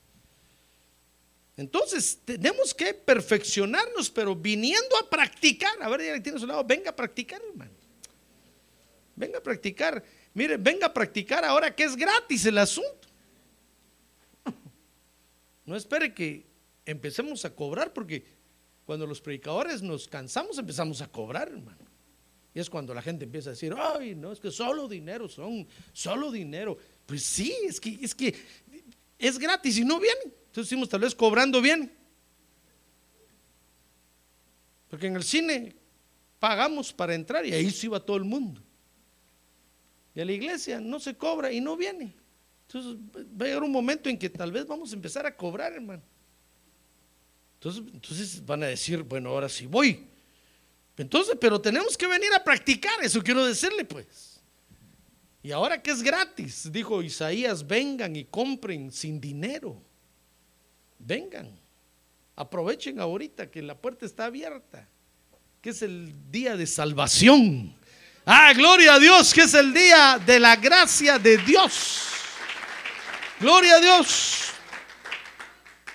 Entonces 1.56 2.20
tenemos 2.24 2.76
que 2.76 2.94
perfeccionarnos, 2.94 4.12
pero 4.12 4.36
viniendo 4.36 4.96
a 5.02 5.10
practicar. 5.10 5.82
A 5.82 5.90
ver, 5.90 6.06
ya 6.06 6.22
tiene 6.22 6.38
su 6.38 6.46
lado, 6.46 6.64
venga 6.64 6.92
a 6.92 6.96
practicar, 6.96 7.42
hermano. 7.50 7.72
Venga 9.16 9.40
a 9.40 9.42
practicar. 9.42 10.04
Mire, 10.38 10.58
venga 10.58 10.86
a 10.86 10.94
practicar 10.94 11.44
ahora 11.44 11.76
que 11.76 11.84
es 11.84 11.96
gratis 11.96 12.46
el 12.46 12.60
asunto. 12.60 13.08
No 15.66 15.76
espere 15.76 16.14
que 16.14 16.46
empecemos 16.86 17.44
a 17.44 17.56
cobrar, 17.56 17.92
porque 17.92 18.24
cuando 18.86 19.08
los 19.08 19.20
predicadores 19.20 19.82
nos 19.82 20.08
cansamos, 20.08 20.60
empezamos 20.60 21.02
a 21.02 21.08
cobrar, 21.08 21.48
hermano. 21.48 21.84
Y 22.54 22.60
es 22.60 22.70
cuando 22.70 22.94
la 22.94 23.02
gente 23.02 23.26
empieza 23.26 23.50
a 23.50 23.54
decir, 23.54 23.74
ay, 23.76 24.14
no, 24.14 24.32
es 24.32 24.40
que 24.40 24.52
solo 24.52 24.88
dinero 24.88 25.28
son, 25.28 25.68
solo 25.92 26.32
dinero. 26.32 26.78
Pues 27.08 27.24
sí, 27.24 27.52
es 27.66 27.82
que 27.82 27.98
es, 28.00 28.14
que 28.14 28.36
es 29.18 29.40
gratis 29.40 29.80
y 29.80 29.86
no 29.86 30.00
vienen. 30.00 30.26
Entonces 30.26 30.70
decimos, 30.70 30.88
tal 30.88 31.00
vez 31.00 31.16
cobrando 31.16 31.60
bien. 31.64 31.92
Porque 34.88 35.08
en 35.08 35.16
el 35.16 35.24
cine 35.24 35.76
pagamos 36.38 36.94
para 36.94 37.16
entrar 37.16 37.44
y 37.44 37.54
ahí 37.54 37.72
sí 37.72 37.88
va 37.88 38.00
todo 38.00 38.18
el 38.18 38.24
mundo. 38.24 38.67
Y 40.18 40.20
a 40.20 40.26
la 40.26 40.32
iglesia 40.32 40.80
no 40.80 41.00
se 41.00 41.16
cobra 41.16 41.52
y 41.52 41.62
no 41.62 41.78
viene. 41.78 42.12
Entonces 42.66 42.96
va 43.40 43.46
a 43.46 43.50
llegar 43.50 43.62
un 43.62 43.72
momento 43.72 44.10
en 44.10 44.18
que 44.18 44.32
tal 44.32 44.52
vez 44.52 44.66
vamos 44.66 44.92
a 44.92 44.96
empezar 44.96 45.28
a 45.28 45.38
cobrar, 45.38 45.74
hermano. 45.74 46.02
Entonces, 47.54 47.84
entonces 47.94 48.44
van 48.44 48.64
a 48.64 48.66
decir, 48.66 49.04
bueno, 49.04 49.30
ahora 49.30 49.48
sí 49.48 49.68
voy. 49.68 50.08
Entonces, 50.98 51.38
pero 51.40 51.62
tenemos 51.62 51.96
que 51.96 52.08
venir 52.08 52.34
a 52.34 52.44
practicar, 52.44 53.04
eso 53.04 53.22
quiero 53.22 53.46
decirle 53.46 53.86
pues. 53.86 54.42
Y 55.44 55.52
ahora 55.52 55.84
que 55.84 55.92
es 55.92 56.02
gratis, 56.02 56.68
dijo 56.72 57.04
Isaías, 57.04 57.68
vengan 57.68 58.16
y 58.16 58.26
compren 58.26 58.92
sin 58.92 59.22
dinero. 59.22 59.80
Vengan, 60.98 61.52
aprovechen 62.36 63.00
ahorita 63.00 63.52
que 63.52 63.62
la 63.62 63.78
puerta 63.78 64.08
está 64.08 64.26
abierta, 64.26 64.90
que 65.62 65.70
es 65.70 65.84
el 65.84 66.12
día 66.32 66.58
de 66.58 66.66
salvación. 66.66 67.76
Ah, 68.30 68.52
gloria 68.54 68.96
a 68.96 69.00
Dios, 69.00 69.34
que 69.34 69.44
es 69.44 69.54
el 69.54 69.74
día 69.74 70.20
de 70.26 70.38
la 70.38 70.58
gracia 70.58 71.18
de 71.18 71.38
Dios. 71.38 72.02
Gloria 73.40 73.76
a 73.76 73.80
Dios. 73.80 74.50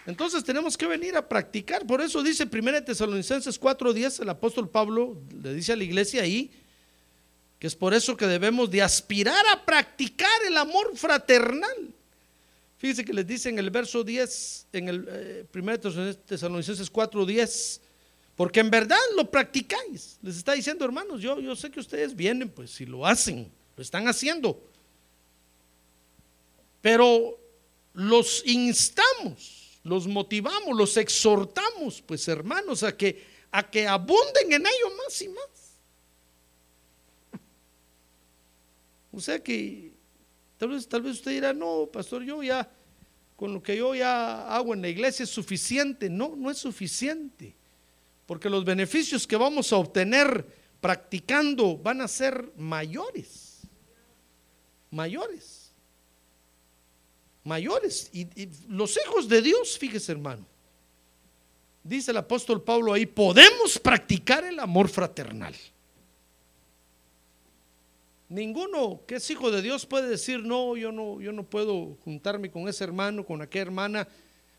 Entonces 0.07 0.42
tenemos 0.42 0.79
que 0.79 0.87
venir 0.87 1.14
a 1.14 1.29
practicar. 1.29 1.87
Por 1.87 2.01
eso 2.01 2.23
dice 2.23 2.47
1 2.51 2.85
Tesalonicenses 2.85 3.61
4:10, 3.61 4.21
el 4.21 4.31
apóstol 4.31 4.71
Pablo 4.71 5.21
le 5.42 5.53
dice 5.53 5.75
a 5.75 5.77
la 5.77 5.85
iglesia 5.85 6.23
ahí, 6.23 6.51
que 7.59 7.66
es 7.66 7.77
por 7.77 7.92
eso 7.92 8.16
que 8.16 8.27
debemos 8.27 8.71
de 8.71 8.81
aspirar 8.81 9.47
a 9.53 9.66
practicar 9.66 10.42
el 10.49 10.57
amor 10.57 10.97
fraternal. 10.97 11.92
Fíjense 12.79 13.05
que 13.05 13.12
les 13.12 13.27
dice 13.27 13.51
en 13.51 13.59
el 13.59 13.68
verso 13.68 14.03
10, 14.05 14.68
en 14.73 14.88
el 14.88 15.49
1 15.55 15.73
eh, 15.75 16.14
Tesalonicenses 16.27 16.90
4:10, 16.90 17.82
porque 18.43 18.59
en 18.59 18.73
verdad 18.73 18.99
lo 19.17 19.31
practicáis. 19.31 20.19
Les 20.21 20.37
está 20.37 20.55
diciendo, 20.55 20.85
hermanos, 20.85 21.21
yo, 21.21 21.39
yo 21.39 21.55
sé 21.55 21.71
que 21.71 21.79
ustedes 21.79 22.17
vienen, 22.17 22.51
pues 22.51 22.73
si 22.73 22.85
lo 22.85 23.07
hacen, 23.07 23.49
lo 23.77 23.81
están 23.81 24.09
haciendo. 24.09 24.61
Pero 26.81 27.39
los 27.93 28.45
instamos, 28.45 29.79
los 29.85 30.09
motivamos, 30.09 30.77
los 30.77 30.97
exhortamos, 30.97 32.03
pues 32.03 32.27
hermanos, 32.27 32.83
a 32.83 32.97
que, 32.97 33.25
a 33.53 33.71
que 33.71 33.87
abunden 33.87 34.53
en 34.53 34.63
ello 34.63 34.97
más 35.07 35.23
y 35.23 35.29
más. 35.29 35.79
O 39.13 39.21
sea 39.21 39.39
que 39.39 39.93
tal 40.59 40.71
vez, 40.71 40.89
tal 40.89 41.03
vez 41.03 41.13
usted 41.13 41.31
dirá, 41.31 41.53
no, 41.53 41.89
pastor, 41.93 42.25
yo 42.25 42.43
ya, 42.43 42.69
con 43.37 43.55
lo 43.55 43.63
que 43.63 43.77
yo 43.77 43.95
ya 43.95 44.49
hago 44.49 44.75
en 44.75 44.83
la 44.83 44.89
iglesia 44.89 45.23
es 45.23 45.31
suficiente. 45.31 46.11
No, 46.11 46.35
no 46.35 46.51
es 46.51 46.59
suficiente. 46.59 47.62
Porque 48.27 48.51
los 48.51 48.65
beneficios 48.65 49.27
que 49.27 49.37
vamos 49.37 49.73
a 49.73 49.77
obtener 49.77 50.47
practicando 50.81 51.77
van 51.77 52.01
a 52.01 52.09
ser 52.09 52.53
mayores. 52.57 53.61
Mayores 54.91 55.63
mayores. 57.45 58.11
Y, 58.13 58.27
los 58.69 58.99
hijos 59.05 59.29
de 59.29 59.43
Dios, 59.43 59.79
fíjese 59.79 60.13
hermano, 60.13 60.47
dice 61.83 62.11
el 62.11 62.17
apóstol 62.17 62.63
Pablo 62.63 62.93
ahí, 62.93 63.07
podemos 63.07 63.79
practicar 63.79 64.45
el 64.45 64.59
amor 64.59 64.89
fraternal. 64.89 65.55
Ninguno 68.29 69.03
que 69.07 69.17
es 69.17 69.31
hijo 69.31 69.51
de 69.51 69.61
Dios 69.61 69.85
puede 69.85 70.09
decir, 70.09 70.41
no, 70.43 70.77
yo 70.77 70.91
no, 70.91 71.21
yo 71.21 71.33
no 71.33 71.43
puedo 71.43 71.99
juntarme 72.05 72.51
con 72.51 72.67
ese 72.67 72.85
hermano, 72.85 73.27
con 73.27 73.43
aquella 73.43 73.63
hermana, 73.63 74.09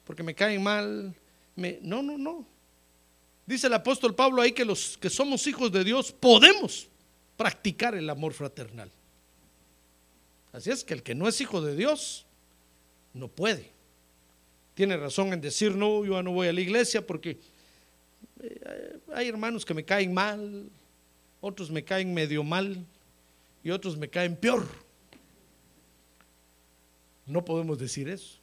porque 0.03 0.21
me 0.21 0.35
caen 0.35 0.61
mal. 0.61 1.15
Me, 1.55 1.79
no, 1.81 2.03
no, 2.03 2.17
no. 2.17 2.45
Dice 3.45 3.67
el 3.67 3.73
apóstol 3.73 4.15
Pablo 4.15 4.41
ahí 4.41 4.53
que 4.53 4.63
los 4.63 4.97
que 4.97 5.09
somos 5.09 5.45
hijos 5.47 5.71
de 5.71 5.83
Dios 5.83 6.11
podemos 6.11 6.87
practicar 7.35 7.95
el 7.95 8.09
amor 8.09 8.33
fraternal. 8.33 8.89
Así 10.53 10.69
es 10.69 10.83
que 10.83 10.93
el 10.93 11.03
que 11.03 11.15
no 11.15 11.27
es 11.27 11.41
hijo 11.41 11.61
de 11.61 11.75
Dios 11.75 12.25
no 13.13 13.27
puede. 13.27 13.71
Tiene 14.75 14.97
razón 14.97 15.33
en 15.33 15.41
decir, 15.41 15.75
no, 15.75 16.05
yo 16.05 16.21
no 16.23 16.31
voy 16.31 16.47
a 16.47 16.53
la 16.53 16.61
iglesia 16.61 17.05
porque 17.05 17.39
eh, 18.41 18.99
hay 19.13 19.27
hermanos 19.27 19.65
que 19.65 19.73
me 19.73 19.83
caen 19.83 20.13
mal, 20.13 20.69
otros 21.41 21.69
me 21.69 21.83
caen 21.83 22.13
medio 22.13 22.43
mal 22.43 22.85
y 23.63 23.71
otros 23.71 23.97
me 23.97 24.09
caen 24.09 24.35
peor. 24.35 24.65
No 27.25 27.43
podemos 27.43 27.77
decir 27.77 28.07
eso. 28.09 28.42